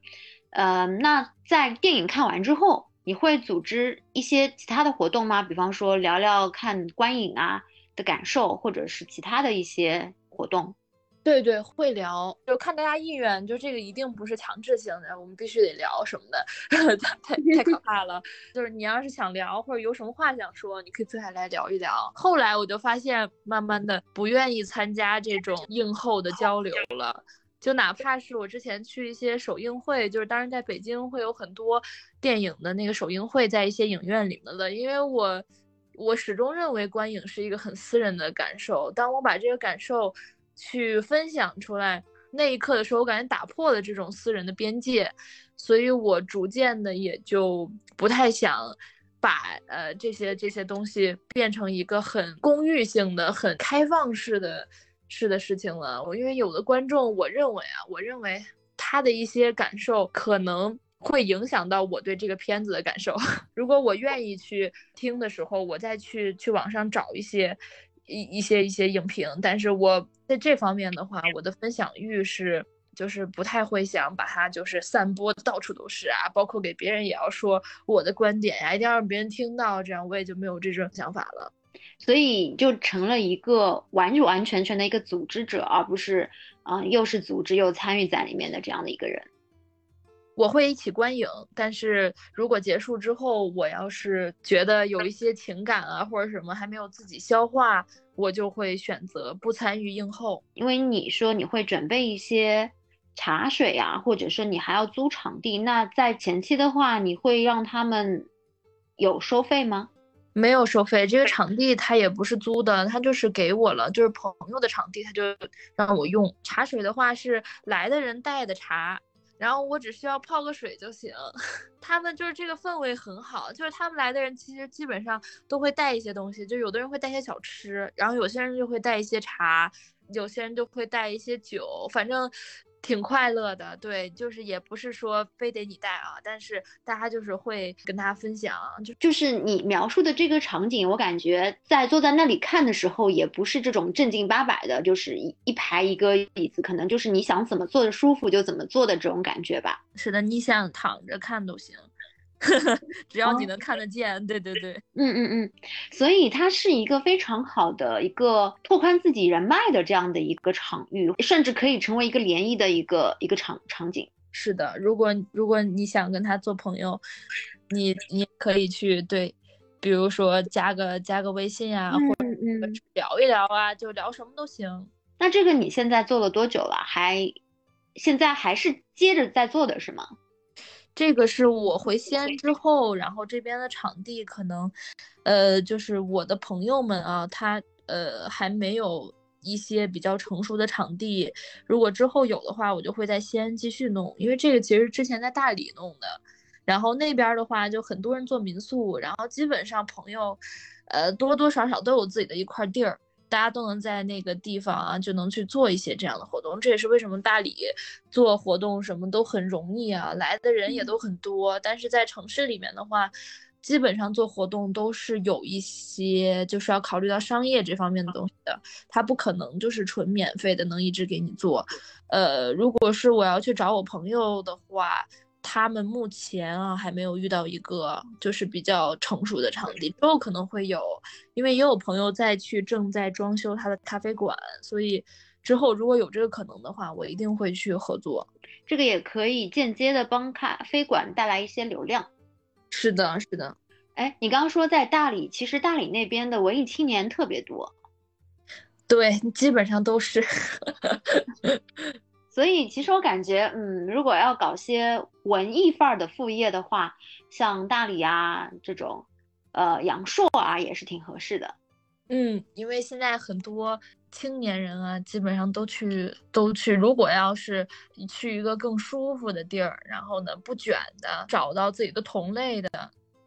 [0.51, 5.43] 呃，那在电影看完之后，你会组织一些其他的活动吗？
[5.43, 7.63] 比方说聊聊看观影啊
[7.95, 10.75] 的感受，或者是其他的一些活动？
[11.21, 16.45] 对对，会聊，就看大家意愿，就这个一定不是强制性的，我们必须得聊什么的，
[17.21, 18.21] 太太可 怕了。
[18.53, 22.09] 就是你要是想聊，或者有什么话想说，你可以坐下来聊一聊。
[22.15, 27.23] 后来我就发现，慢慢的不愿意参加这种映后的交流了。
[27.59, 31.81] 就哪怕是我之前去一些首映会，就是当然在北京会有很多
[32.21, 35.43] 电影的那个首映会，在一些影院里面的，因为我
[35.95, 38.89] 我始终认为观影是一个很私人的感受。
[38.91, 40.13] 当我把这个感受
[40.55, 45.11] 去分享出来那一刻的时候，我感觉打破了这种私人的边界，
[45.57, 48.73] 所以我逐渐的也就不太想
[49.19, 54.65] 把呃这些这些东西变成一个很公域性的、很开放式的。
[55.09, 58.41] 是的事情了，我因为有的观众，我认为啊，我认为
[58.77, 63.15] 他的一些感受可能会影响到我对这个片子的感受。
[63.53, 67.57] 如果我愿意去听的时候，我再去去网上找一些
[68.05, 72.63] 一一些一些影评，但是我在这方面的话，我的分享欲是
[72.95, 81.51] 就是不太会想把它就是散播到处都是啊，包括给别人也要说我的观点呀，一定要让别人听到，这样我也就没有这种想法了。
[81.97, 86.29] 所以就成了一个完完全全的一个组织者，而不是
[86.63, 89.21] 啊又是组织又参与在里面的这样的一个人。
[90.35, 100.41] 我会一起观影，但是如果结束之后，我要是觉得有一些情感啊或者什么还没有自己消化，我就会选择不参与映后。
[100.53, 102.71] 因为你说你会准备一些
[103.15, 108.25] 茶水啊，或者说你还要租场地，那在前期的话，你会让他们
[108.95, 109.89] 有收费吗？
[110.39, 115.21] 没有收费，这个场地他也不是租的，他就是给我了，就是朋友的场地，他就
[115.75, 116.33] 让我用。
[116.43, 118.99] 茶水的话是来的人带的茶。
[119.37, 121.13] 然后我只需要泡个水就行，
[121.79, 129.71] 他们就是这个氛围很好，就是他们来的人其实基本上都会带一些东西，就有的人会带些小吃，然后有些人就会带一些茶，
[130.13, 132.29] 有些人就会带一些酒，反正。
[132.81, 138.55] 挺快乐的，对，就是也不是说非得你带啊，但是大家就是会跟他分享，
[138.85, 149.83] 就就是你描述的这个场景，我感觉在坐在那里看的时候，也不是这种正经八百的，就是一一排一个椅子，可能就是你想怎么坐的舒服就怎么坐的这种感觉吧。
[149.95, 151.75] 是的，你想躺着看都行。
[153.09, 155.51] 只要你能看得见，对对对，嗯嗯嗯，
[155.91, 164.09] 所以它是一个非常好的一个拓宽自己人脉的这样的一个场域，甚至可以成为一个联谊的一个一个场场景。
[164.31, 167.01] 是的，如果如果你想跟他做朋友，
[167.71, 169.33] 你你可以去对，
[169.81, 174.87] 比如说加个加个微信啊，或者聊一聊啊，就聊什么都行。
[175.17, 176.75] 那这个你现在做了多久了？
[176.85, 177.33] 还
[177.95, 180.07] 现在还是接着在做的是吗？
[180.99, 184.69] 这个是我回西安之后，然后这边的场地可能，
[185.23, 189.09] 呃，就是我的朋友们啊，他呃还没有
[189.41, 191.31] 一些比较成熟的场地。
[191.65, 196.07] 如果之后有的话，我就会在西安继续弄，因为这个其实之前在大理弄的，
[196.65, 200.37] 然后那边的话就很多人做民宿，然后基本上朋友，
[200.87, 202.99] 呃多多少少都有自己的一块地儿。
[203.29, 206.59] 大家都能在那个地方啊，就能去做一些这样的活动。
[206.59, 207.55] 这也是为什么大理
[208.09, 211.59] 做活动什么都很容易啊，来的人也都很多。
[211.59, 213.09] 但是在城市里面的话，
[213.61, 221.65] 基本上做活动都是有一些就是要考虑到商业这方面的东西的，它不可能就是纯免费的能一直给你做。
[222.07, 225.07] 呃，如果是我要去找我朋友的话。
[225.41, 230.81] 他们目前啊还没有遇到一个就是比较成熟的场地，之后可能会有，
[231.33, 235.03] 因为也有朋友在去正在装修他的咖啡馆，所以
[235.41, 238.27] 之后如果有这个可能的话，我一定会去合作。
[238.67, 242.05] 这个也可以间接的帮咖啡馆带来一些流量。
[242.69, 243.57] 是的，是的。
[243.95, 247.73] 哎，你刚刚说在大理，其实大理那边的文艺青年特别多。
[248.87, 250.23] 对，基本上都是。
[252.29, 256.95] 所以其实我感觉，嗯，如果要搞些文艺范儿的副业的话，
[257.29, 259.05] 像大理啊这种，
[259.51, 261.55] 呃，阳朔啊也是挺合适的。
[262.09, 263.79] 嗯，因为现在很多
[264.11, 266.73] 青年人啊，基本上都去都去。
[266.73, 267.67] 如果要是
[268.07, 272.69] 去一个更舒服的地儿，然后呢不卷的，找到自己的同类的。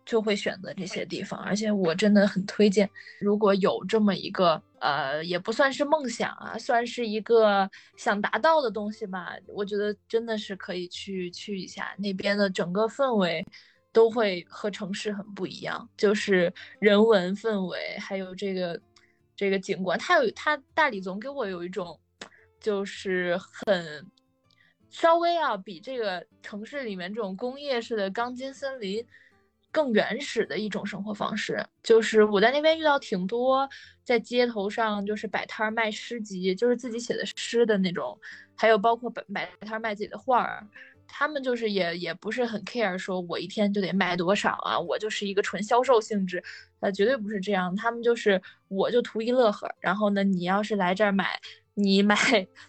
[0.04, 2.90] 就会选择这些地方，而且我真的很推荐，
[3.20, 9.36] 如果有这么一个，呃，也不算是梦想啊，算是一个想达到的东西吧。
[9.46, 13.46] 我觉得真的是可以去去一下那边的整个氛围，
[13.92, 18.80] 都会和城市很不一样，就是人文氛围，还有这个
[19.36, 21.98] 这个景观，它有它大理总给我有一种，
[22.60, 24.04] 就是很
[24.90, 29.06] 稍微啊比这个城市里面这种工业式的钢筋森林。
[29.72, 33.66] 更原始的一种生活方式，就是我在那边遇到挺多，
[34.04, 38.16] 在街头上就是摆摊卖诗集，就是自己写的诗的那种，
[38.54, 40.64] 还有包括摆摆摊卖自己的画儿，
[41.08, 46.44] 他们就是也也不是很 care，说我一天就得卖多少啊，我就是一个纯销售性质，
[46.80, 51.40] 呃，绝对不是这样，他们就是我就图一乐呵，然后呢，你要是来这儿买，
[51.72, 52.16] 你买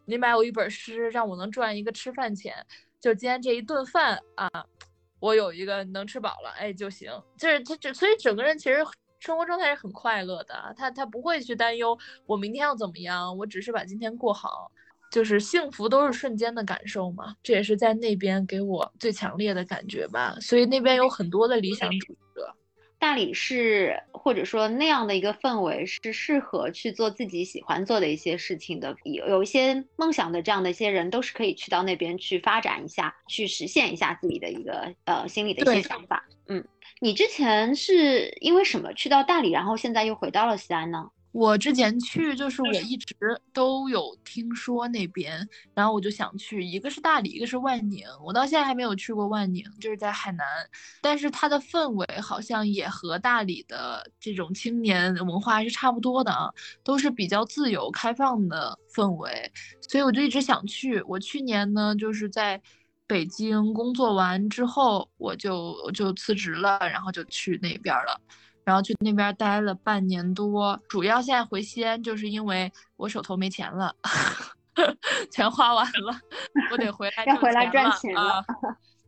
[0.05, 2.53] 你买我一本诗，让我能赚一个吃饭钱，
[3.01, 4.49] 就今天这一顿饭啊。
[5.23, 8.83] 我有一个能吃饱了，哎就行，就是他这，所以整个人其实
[9.19, 10.53] 生活状态是很快乐的。
[10.75, 14.69] 他他不会去担忧我明天要怎么样，我只是把今天过好，
[15.09, 17.33] 就是幸福都是瞬间的感受嘛。
[17.41, 20.35] 这也是在那边给我最强烈的感觉吧。
[20.41, 22.53] 所以那边有很多的理想主义者。
[23.03, 36.25] 大理是或者说那样的一个氛围是适合去做自己喜欢做的一些事情的，有有一些梦想的这样的一些人都是可以去到那边去发展一下，去实现一下自己的一个呃心里的一些想法。
[36.47, 36.63] 嗯，
[37.01, 41.09] 你之前是因为什么去到大理，然后现在又回到了西安呢？
[41.33, 43.15] 我之前去就是我一直
[43.51, 50.45] 都有听说那边，然后我就想去，一个是大理，一个是万宁，我到现在还没有去过万宁，就是在海南，
[51.01, 56.53] 但是它的氛围好像也和大理的这种青年文化是差不多的啊，
[56.83, 61.01] 都是比较自由开放的氛围，所以我就一直想去。
[61.01, 62.61] 我去年呢就是在
[63.07, 68.21] 北京工作完之后，我就我就辞职了，然后就去那边了。
[68.63, 73.95] 然后去那边待了半年多，主要现在回西安就是因为我手头没钱了，
[75.31, 76.19] 钱花完了，
[76.71, 78.43] 我得回来要回来赚钱了。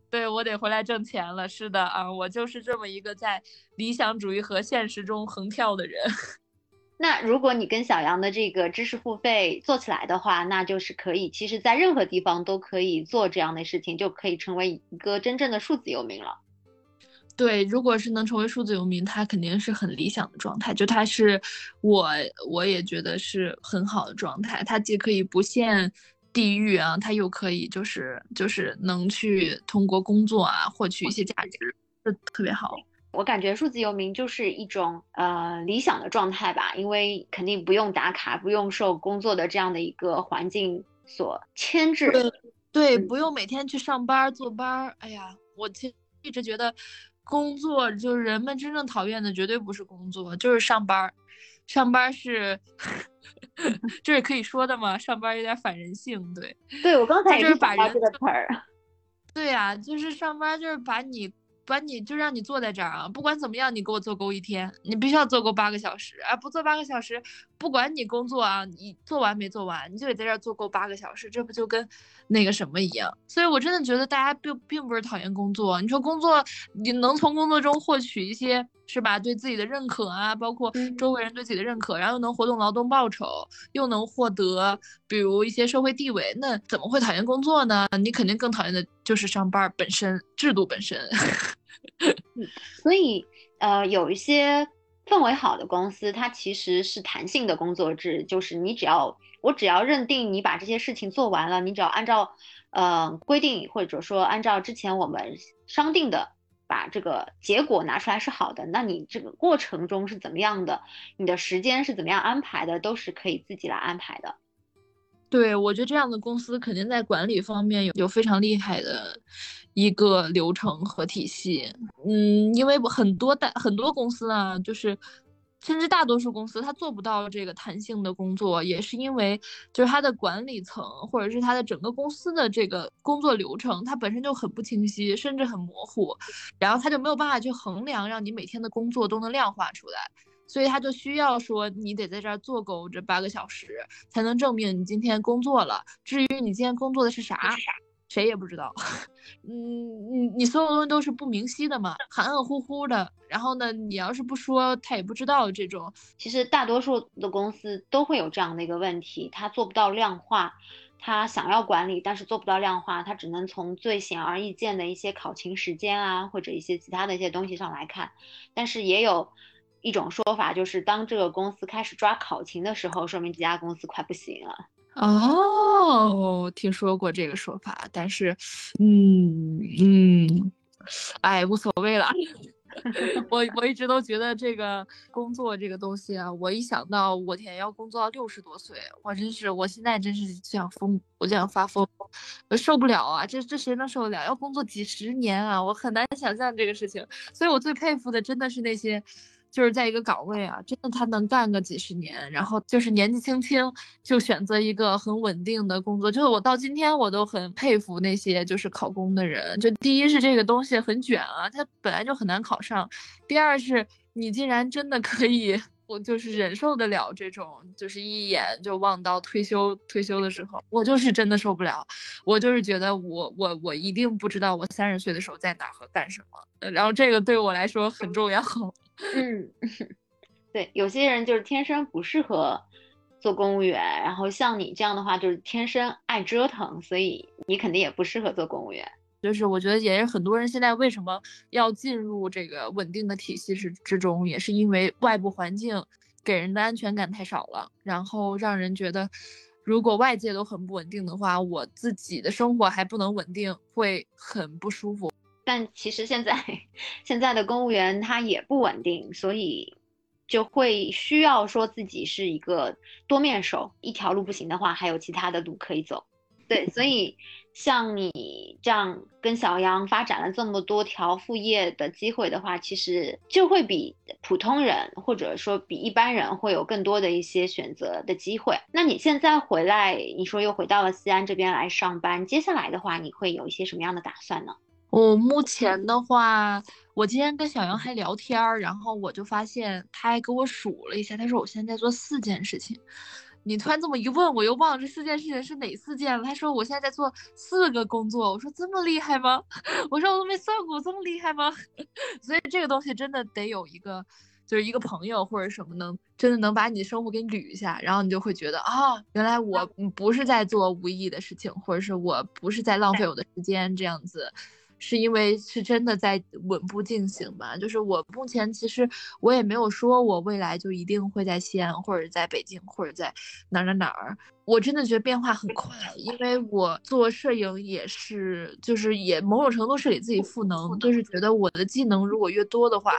[0.08, 1.48] 对，我得回来挣钱了。
[1.48, 3.42] 是的啊，我就是这么一个在
[3.76, 6.00] 理想主义和现实中横跳的人。
[6.98, 16.38] 那如果你跟小杨的这个知识付费做起来的话，那就是可以，其实在任何地方都可以做这样的事情，就可以成为一个真正的数字游民了。
[17.36, 20.72] 对，如果是能成为数字游民，他肯定是很理想的状态。
[20.72, 21.38] 就他是
[21.82, 22.08] 我，
[22.48, 24.64] 我也觉得是很好的状态。
[24.64, 25.92] 他既可以不限
[26.32, 32.74] 地域啊，他又可以就是就是能去通过工作啊获取一些价值，这特别好。
[33.12, 42.10] 我感觉数字游民就是一种呃理想的状态吧，因为肯定不用打卡，不用受工作的这样的一个环境所牵制。
[42.72, 44.94] 对，不用每天去上班坐班。
[45.00, 46.74] 哎呀，我其实一直觉得。
[47.26, 51.12] 工作就是人们真正讨厌的，绝对不是工作，就是上班儿。
[51.66, 52.58] 上班是，
[54.02, 54.96] 这是可以说的吗？
[54.96, 56.56] 上班有点反人性，对。
[56.82, 58.48] 对我刚才就是把人这个词儿。
[59.34, 61.34] 对呀，就是上班就是把你。
[61.68, 66.36] 把你就让你坐在这儿啊，不管怎么样，你给我做够一天，你必须要做够八个小时啊！
[66.36, 67.20] 不做八个小时，
[67.58, 71.88] 不管你工作啊，你做完没做完，你就得在这儿做够八个小时，这不就跟
[72.28, 73.12] 那个什么一样？
[73.26, 76.44] 所以我真的觉得大家并并不是讨厌工作，你说工作
[76.74, 79.18] 你能从工作中获取一些是吧？
[79.18, 83.26] 对自己的认可啊，包括周围人对自己的认可，然后又能活动劳动报酬，
[83.72, 84.78] 又能获得
[85.08, 87.86] 比如一些社会地位，那怎么会讨厌工作呢？
[87.98, 91.00] 你肯定更讨厌的就是上班本身制度本身。
[92.82, 93.24] 所以，
[93.60, 94.66] 呃，有一些
[95.06, 102.34] 氛围好的公司，它其实是弹性的工作制，就是你只要我只要认定你把这些事情做完了，你只要按照
[102.70, 105.36] 呃规定，或者说按照之前我们
[105.66, 106.32] 商定的，
[106.66, 110.82] 把这个结果拿出来是好的，那你这个过程中是怎么样的，
[111.16, 114.34] 你的时间是怎么样安排的，都是可以自己来安排的。
[115.28, 119.18] 对，我觉得这样的公司肯定在管理方面有有非常厉害的。
[119.74, 121.70] 一个流程和体系，
[122.08, 124.96] 嗯，因为很多大很多公司啊，就是
[125.62, 129.38] 甚至大多数公司，它做不到这个弹性的工作，也是因为
[129.74, 136.16] 就是它的管理层或者是它的整个公司的这个工作流程，它本身就很不清晰，甚至很模糊，
[136.58, 140.10] 然后它就没有办法去衡量，让你每天的工作都能量化出来，
[140.46, 143.68] 所以他就需要说你得在这儿做够这八个小时，
[144.08, 145.82] 才能证明你今天工作了。
[146.04, 147.54] 至于你今天工作的是啥？
[148.08, 148.72] 谁也不知道，
[149.42, 149.50] 嗯，
[150.12, 153.12] 你你所有东西都是不明晰的嘛，含含糊糊的。
[153.28, 155.92] 然后呢，你要是不说，他也不知道这种。
[156.16, 160.54] 其实大多数的公司都会有这样的一个问题，他做不到量化，
[161.00, 168.12] 他想要管理，但是做不到量化，他只能从最显而易见的一些考勤时间啊，或者一些其他的一些东西上来看。
[168.54, 169.28] 但是也有
[169.86, 174.66] 一种说法，就是当这个公司开始抓考勤的时候，说明这家公司快不行了。
[174.96, 178.36] 哦，听说过这个说法，但是，
[178.80, 180.50] 嗯嗯，
[181.20, 182.08] 哎，无所谓了。
[183.30, 191.86] 我我一直都觉得这个工作这个东西啊，我一想到我天要工作到六十多岁，我真是，我现在真是就想疯，我就想发疯，
[192.50, 193.24] 我受不了啊！
[193.24, 194.24] 这这谁能受得了？
[194.24, 197.06] 要工作几十年啊，我很难想象这个事情。
[197.32, 199.00] 所以我最佩服的真的是那些。
[199.56, 209.58] 就是在一个岗位啊，真的他能干个几十年，然后就是年纪轻轻就选择一个很稳定的工作，就是我到今天我都很佩服那些就是考公的人。
[209.58, 212.86] 就第一是这个东西很卷啊，它本来就很难考上；
[213.26, 221.82] 第二是你竟然真的可以，我就是忍受得了这种，就是一眼就望到退休退休的时候，我就是真的受不了，
[222.26, 228.42] 我就是觉得我我我一定不知道我三十岁的时候在哪和干什么，然后这个对我来说很重要。
[229.14, 229.50] 嗯，
[230.52, 232.60] 对，有些人就是天生不适合
[233.20, 238.86] 做公务员，然后像你这样的话，就是天生爱折腾，所以你肯定也不适合做公务员。
[239.22, 241.20] 就是我觉得也是很多人现在为什么
[241.50, 245.82] 要进入这个稳定的体系之之中，也是因为外部环境
[246.22, 249.08] 给人的安全感太少了，然后让人觉得
[249.64, 255.10] 如果外界都很不稳定的话，我自己的生活还不能稳定，会很不舒服。
[255.46, 256.44] 但其实现在，
[257.06, 259.76] 现在的公务员他也不稳定，所以
[260.26, 262.76] 就会需要说自己是一个
[263.06, 266.04] 多面手，一条路不行的话，还有其他的路可以走。
[266.48, 267.16] 对，所以
[267.52, 278.58] 像你这样跟小杨发展了这么多条副业的机会的话，其实就会比普通人或者说比一般人会有更多的一些选择的机会。
[278.72, 284.54] 那你现在回来，你说又回到了西安这边来上班，接下来的话，你会有一些什么样的打算呢？
[284.96, 286.62] 我目前的话，
[286.94, 292.80] 我今天跟小杨还聊天儿，然后我就发现他还给我数了一下，他说我现在在做四件事情。
[293.42, 296.24] 你突然这么一问，我又忘了这四件事情是哪四件了。
[296.24, 299.42] 他说我现在在做四个工作，我说这么厉害吗？
[299.90, 301.52] 我说我都没算过，这么厉害吗？
[302.22, 304.02] 所以这个东西真的得有一个，
[304.46, 314.32] 就是一个朋友或者什么能真的能把你的生活给你捋一下，然后你就会觉得啊，原来我不是在做无意义的事情，或者是我不是在浪费我的时间这样子。
[314.78, 318.88] 是因为是真的在稳步进行吧，就是我目前其实
[319.20, 323.12] 我也没有说我未来就一定会在西安或者在北京或者在
[323.48, 332.92] 哪儿哪儿哪儿，我真的觉得变化很快，因为我做摄影也是，就是也某种程度是给自己赋能，就是觉得我的技能如果越多的话。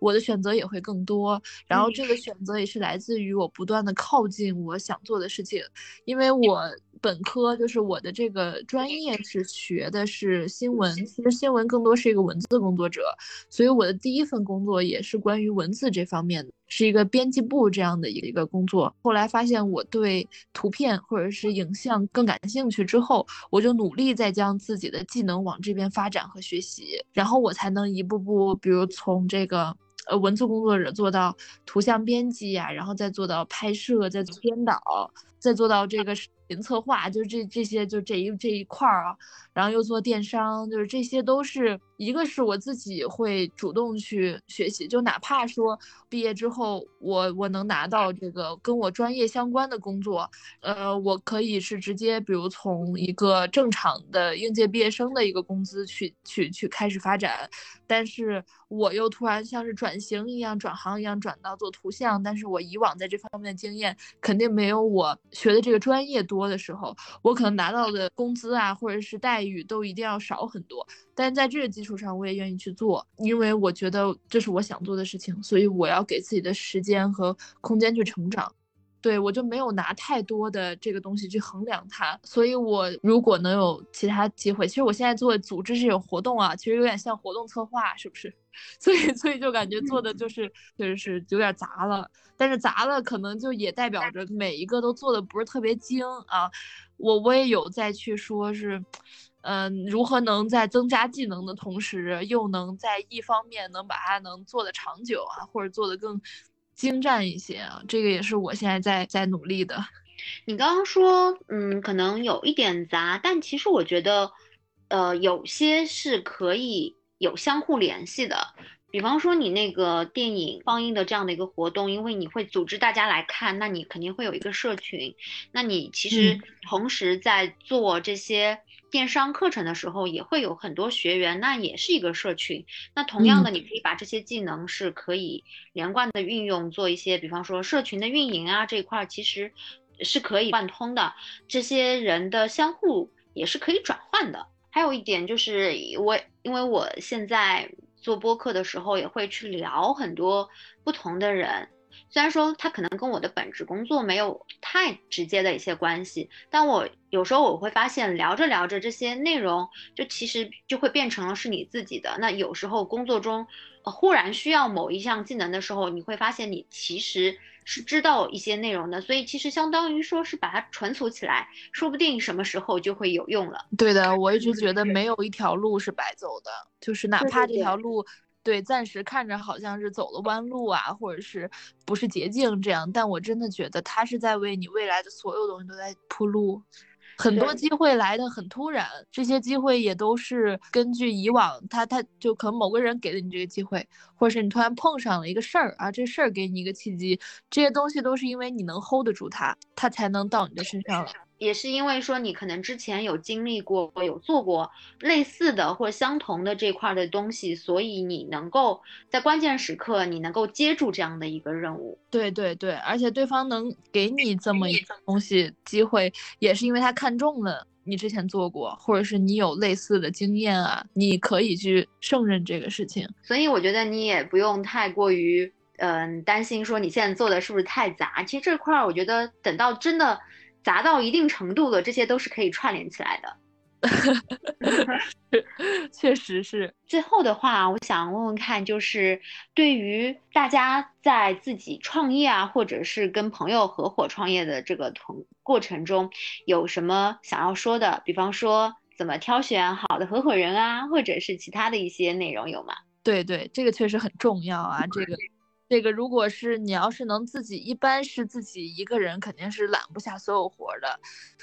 [0.00, 5.60] 我的选择也会更多，然后这个选择也是来自于我不断的靠近我想做的事情，
[6.04, 6.70] 因为我
[7.00, 13.02] 本科就是我的这个专业是学的是新闻，其实新闻更多是一个文字工作者，
[13.48, 18.94] 所以我的第一份工作也是关于文字这方面的，是一个编辑部这样的一个工作。
[19.02, 29.76] 后来发现我对图片或者是影像更感兴趣之后，我就努力在将自己的技能往这边发展和学习，然后我才能一步步，比如从这个。
[30.10, 31.36] 呃，文字工作者做到
[31.66, 34.80] 图像编辑呀，然后再做到拍摄，再做编导，
[35.38, 39.16] 再做到这个视云策划，就是这这些就这一这一块儿啊，
[39.52, 45.78] 然后又做电商，就是这些都是一个是我自己会主动去学习，就哪怕说
[46.08, 50.30] 毕业之后我我能拿到这个跟我专业相关的工作，
[50.60, 57.50] 呃，我可以是直接比如从一个正常的应届毕业生的一个工资去去去开始发展，
[57.86, 58.42] 但是。
[58.70, 70.86] 我又突然像是转型一样、转行一样转到做图像，但是我以往在这方面的经验肯定没有我学的这个专业多的时候，我可能拿到的工资啊或者是待遇都一定要少很多。
[71.18, 78.54] 但在这个基础上，我也愿意去做，因为我觉得这是我想做的事情，所以我要给自己的时间和空间去成长。
[79.00, 88.32] 对我就没有拿太多的这个东西去衡量它，所以我如果能有其他机会，其实我现在做组织这种活动啊，其实有点像活动策划，是不是？
[88.78, 96.48] 所以所以就感觉做的就是就是有点杂了，但是杂了可能就也代表着每一个都做的不是特别精啊。
[96.96, 98.84] 我我也有再去说是，
[99.42, 106.20] 嗯，如何能在增加技能的同时，又能在一方面能把它能做的长久啊，或者做的更。
[106.74, 109.84] 精湛一些啊，这个也是我现在在在努力的。
[110.44, 114.30] 你刚刚说，嗯，可能有一点杂，但其实我觉得，
[114.86, 118.36] 呃，有些是可以有相互联系的。
[118.92, 125.16] 比方说，你那个电影放映的这样的一个活动，因为你会组织大家来看，那你肯定会有一个社群。
[125.50, 128.60] 那你其实同时在做这些。
[128.90, 132.64] 电商课程的时候也会有很多学员，那也是一个社群。
[132.94, 139.52] 那同样的，你可以把这些技能是可以连贯的运用，做一些，比方说社群的运营啊这一块，其实
[140.00, 141.12] 是可以贯通的。
[141.46, 144.46] 这些人的相互也是可以转换的。
[144.70, 150.48] 还有一点就是，我因为我现在做播客的时候，也会去聊很多
[150.84, 151.68] 不同的人。
[152.10, 162.16] 虽然说它可能跟我的本职工作没有太直接的一些关系，但我有时候我会发现聊着聊着这些内容，就其实就会变成了是你自己的。
[162.18, 163.46] 那有时候工作中
[163.82, 173.66] 忽然需要某一项技能的时候，你会发现你其实是知道一些内容的，所以其实相当于说是把它存储起来，说不定什么时候就会有用了。
[173.76, 176.50] 对的，我一直觉得没有一条路是白走的，
[176.80, 178.04] 就是哪怕这条路。
[178.48, 181.50] 对，暂时看着好像是走了弯路啊，或者是
[181.84, 186.62] 不是捷径这样，但我真的觉得他是在为你未来的所有东西都在铺路。
[187.18, 197.20] 很多机会来的很突然，这些机会也都是根据以往他他就可能某个人给了你这个机会，或者是你突然碰上了一个事儿啊，这事儿给你一个契机，
[197.50, 201.12] 这些东西都是因为你能 hold 得住它，它才能到你的身上了。
[201.38, 204.70] 也是因为说你可能之前有经历过、有做过
[205.00, 211.98] 类似的或相同的这块的东西，所以你能够在关键时刻你能够接住这样的一个任务。
[212.10, 223.08] 对对对，而且对方能给你这么一个东西机会，也是因为他看中了你之前做过，或者是你有类似的经验啊，你可以去胜任这个事情。
[223.22, 225.52] 所以我觉得你也不用太过于。
[225.80, 228.20] 嗯，担心说你现在做的是不是太杂？
[228.24, 230.18] 其实这块儿，我觉得等到真的
[230.62, 233.36] 杂到一定程度了，这些都是可以串联起来的。
[235.92, 236.74] 确实是。
[236.86, 239.20] 最后的话，我想问问看，就是
[239.54, 246.10] 对于大家在自己创业啊，或者是跟朋友合伙创业的这个同过程中，
[246.44, 248.02] 有什么想要说的？
[248.04, 252.74] 比方说，怎么挑选好的合伙人啊，或者是其他的一些内容有吗？
[253.04, 255.16] 对对，这个确实很重要啊，这个。
[255.68, 261.00] 这个如果是你要是能自己，一般是自己一个人肯定是揽不下所有活的，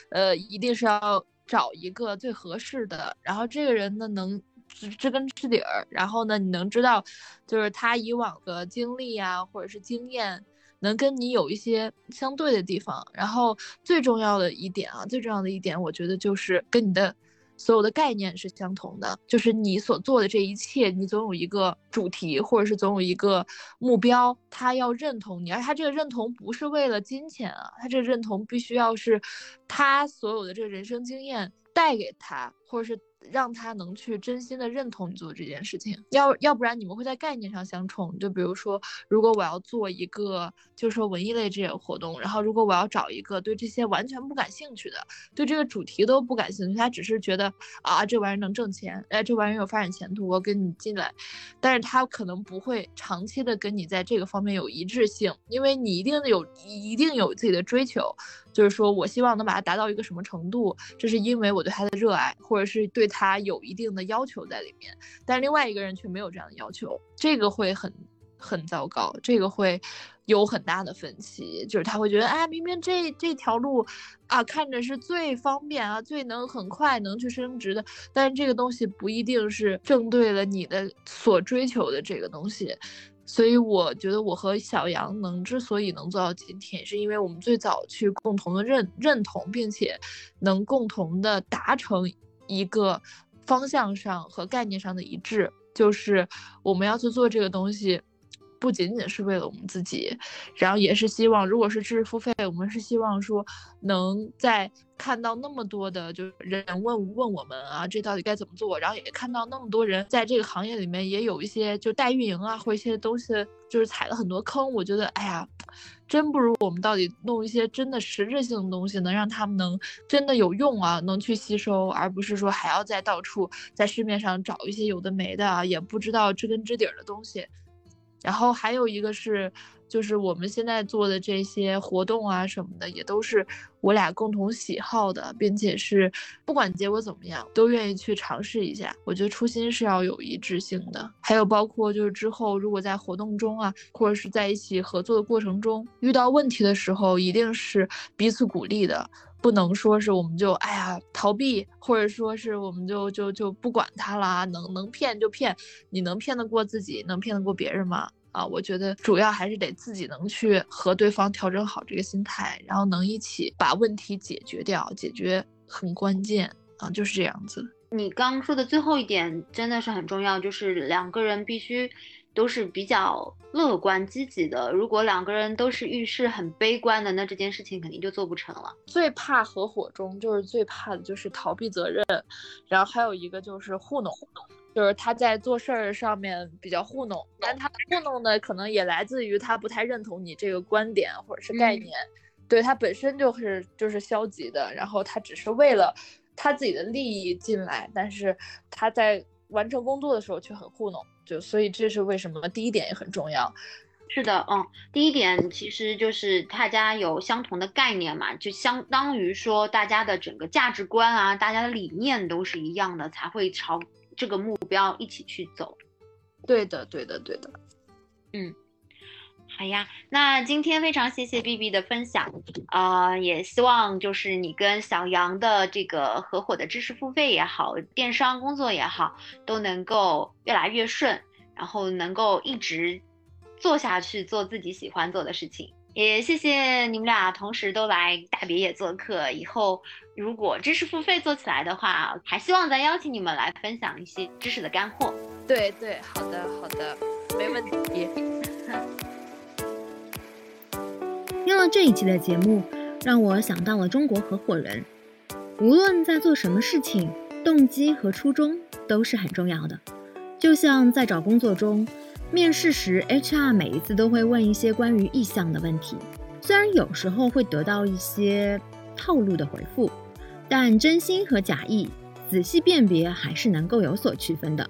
[0.09, 7.03] 呃，一定是要找一个最合适的，然后这个人呢能知知根知底儿，然后呢你能知道，
[7.45, 10.43] 就是他以往的经历啊或者是经验，
[10.79, 17.15] 能跟你有一些相对的地方，然后最重要的一点啊，最重要的一点，我觉得就是跟你的。
[17.57, 23.45] 所有的概念是相同的，就是你所做的这一切，你总有一个主题，或者是总有一个
[23.79, 29.21] 目标，他要认同你，而他这个认同不是为了金钱啊，他这个认同必须要是
[29.67, 32.99] 他所有的这个人生经验带给他，或者是。
[33.31, 38.17] 让他能去真心的认同你做这件事情，要要不然你们会在概念上相冲。
[38.19, 44.97] 就比如说，如果我要做一个，就是说文艺类这些活动，然后如果我要找一个对这些完全不感兴趣的，
[45.33, 47.51] 对这个主题都不感兴趣，他只是觉得
[47.81, 51.13] 啊这玩意儿能挣钱，哎这玩意儿有发展前途，我跟你进来，
[51.59, 58.15] 但是他可能不会长期的跟你在这个方面有一致性，因为你一定有一定有自己的追求。
[58.53, 64.93] 就是说我希望能把它达到一个什么程度，这是因为我对它的热爱，或者是对他有一定的要求在里面。
[65.25, 67.89] 但另外一个人却没有这样的要求，这个会很
[68.37, 69.79] 很糟糕，这个会
[70.25, 71.65] 有很大的分歧。
[71.65, 73.85] 就是他会觉得，哎，明明这这条路
[74.27, 82.75] 啊，看着是最方便啊，最能很快能去升职的，但是这个东西不一定是正对了你的所追求的这个东西。
[83.27, 89.99] 所以我觉得我和小杨能之所以能做到今天，是因为我们最早去共同的认认同，并且
[90.37, 92.07] 能共同的达成
[92.47, 93.01] 一个
[93.45, 96.27] 方向上和概念上的一致，就是
[96.63, 98.01] 我们要去做这个东西，
[98.65, 100.17] 不仅仅是为了我们自己，
[100.55, 103.45] 然后也是希望，如果是知识付费，我们是希望说
[103.81, 104.71] 能在。
[104.97, 108.79] 看到那么多的就人问问我们啊，这到底该怎么做？
[108.79, 113.33] 然后也看到那么多人在这个行业里面也有一些就代运营啊，或一些东西
[113.69, 114.71] 就是踩了很多坑。
[114.71, 115.45] 我觉得，哎呀，
[116.07, 127.45] 真不如我们到底弄一些真的实质性的东西，能让他们能真的有用啊，能去吸收，而不是说还要在到处在市面上找一些有的没的啊，也不知道知根知底儿的东西。
[128.23, 129.51] 然后还有一个是。
[129.87, 133.45] 就是我们现在做的这些活动啊什么的，也都是
[133.81, 136.11] 我俩共同喜好的，并且是
[136.43, 138.93] 不管结果怎么样，都愿意去尝试一下。
[139.03, 141.07] 我觉得初心是要有一致性的。
[141.21, 147.87] 还有包括就是之后如果在活动中啊，或者是在一起合作的过程中遇到问题的时候，一定是
[148.17, 149.07] 彼此鼓励的，
[149.45, 155.55] 不能说是我们就哎呀逃避，或者说是我们就就就不管他了，能能骗就骗，
[155.91, 158.09] 你能骗得过自己，能骗得过别人吗？
[158.31, 167.63] 啊，我觉得主要还是得自己能去和对方调整好这个心态，然后能一起把问题解决掉，解决很关键啊，就是这样子。
[167.91, 171.87] 你刚说的最后一点真的是很重要，就是两个人必须
[172.35, 174.71] 都是比较乐观积极的。
[174.71, 178.71] 如果两个人都是遇事很悲观的，那这件事情肯定就做不成了。
[178.85, 182.05] 最怕合伙中就是最怕的就是逃避责任，
[182.67, 184.13] 然后还有一个就是糊弄。
[184.75, 191.93] 就是他在做事儿上面比较糊弄，但他糊弄的可能也来自于他不太认同你这个观点或者是概念，
[192.49, 195.95] 对他本身就是就是消极的，然后他只是为了
[196.35, 198.37] 他自己的利益进来，但是
[198.69, 203.53] 他在完成工作的时候却很糊弄，就所以这是为什么第一点也很重要。
[204.07, 213.79] 是的，嗯，第一点其实就是大家有相同的概念嘛，就相当于说大家的整个价值观啊，大家的理念都是一样的，才会朝。
[214.17, 215.77] 这个目标一起去走，
[216.47, 217.51] 对的，对的，对的，
[218.31, 218.55] 嗯，
[219.57, 222.29] 好呀，那今天非常谢谢 B B 的分享，
[222.67, 231.21] 啊，也希望就是你跟小杨的这个合伙的知识付费也好，电商工作也好，都能够越来越顺，
[231.55, 233.01] 然后能够一直
[233.57, 235.73] 做下去，做自己喜欢做的事情。
[235.93, 239.31] 也谢谢你们俩同时都来大别野做客。
[239.31, 239.81] 以后
[240.17, 245.13] 如果知识付费做起来的话，还希望再邀请你们来分享一些知识的干货。
[245.47, 246.97] 对对，好的好的，
[247.37, 248.09] 没问题。
[251.45, 252.63] 听了这一期的节目，
[253.03, 254.83] 让我想到了中国合伙人。
[255.59, 257.07] 无论在做什么事情，
[257.43, 259.79] 动机和初衷都是很重要的。
[260.39, 261.87] 就像在找工作中。
[262.31, 265.95] 面试时，HR 每一次都会问一些关于意向的问题，
[266.41, 268.59] 虽然有时候会得到一些
[268.97, 269.91] 套路的回复，
[270.49, 271.87] 但真心和假意
[272.31, 274.67] 仔细辨别还是能够有所区分的。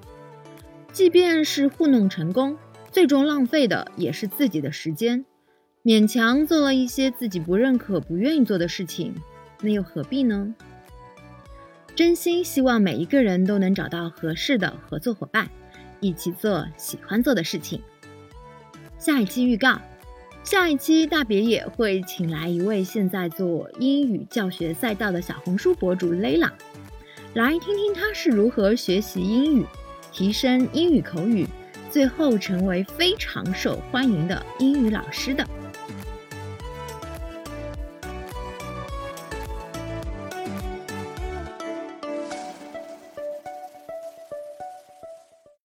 [0.92, 2.58] 即便是糊弄成功，
[2.92, 5.24] 最终浪费的也是自己的时间。
[5.86, 9.14] 勉强做了一些自己不认可、不愿意做的事情，
[9.62, 10.52] 那又何必呢？
[11.96, 15.48] 真心希望每一个人都能找到合适的合作伙伴，
[16.00, 17.80] 一起做喜欢做的事情。
[18.98, 19.80] 下一期预告：
[20.44, 26.50] 下一期大别野会请来一位现在做英语教学赛道的小红书博主 Layla，
[27.36, 29.64] 来听听他是如何学习英语、
[30.12, 31.46] 提升英语口语，
[31.92, 35.48] 最后成为非常受欢迎的英语老师的。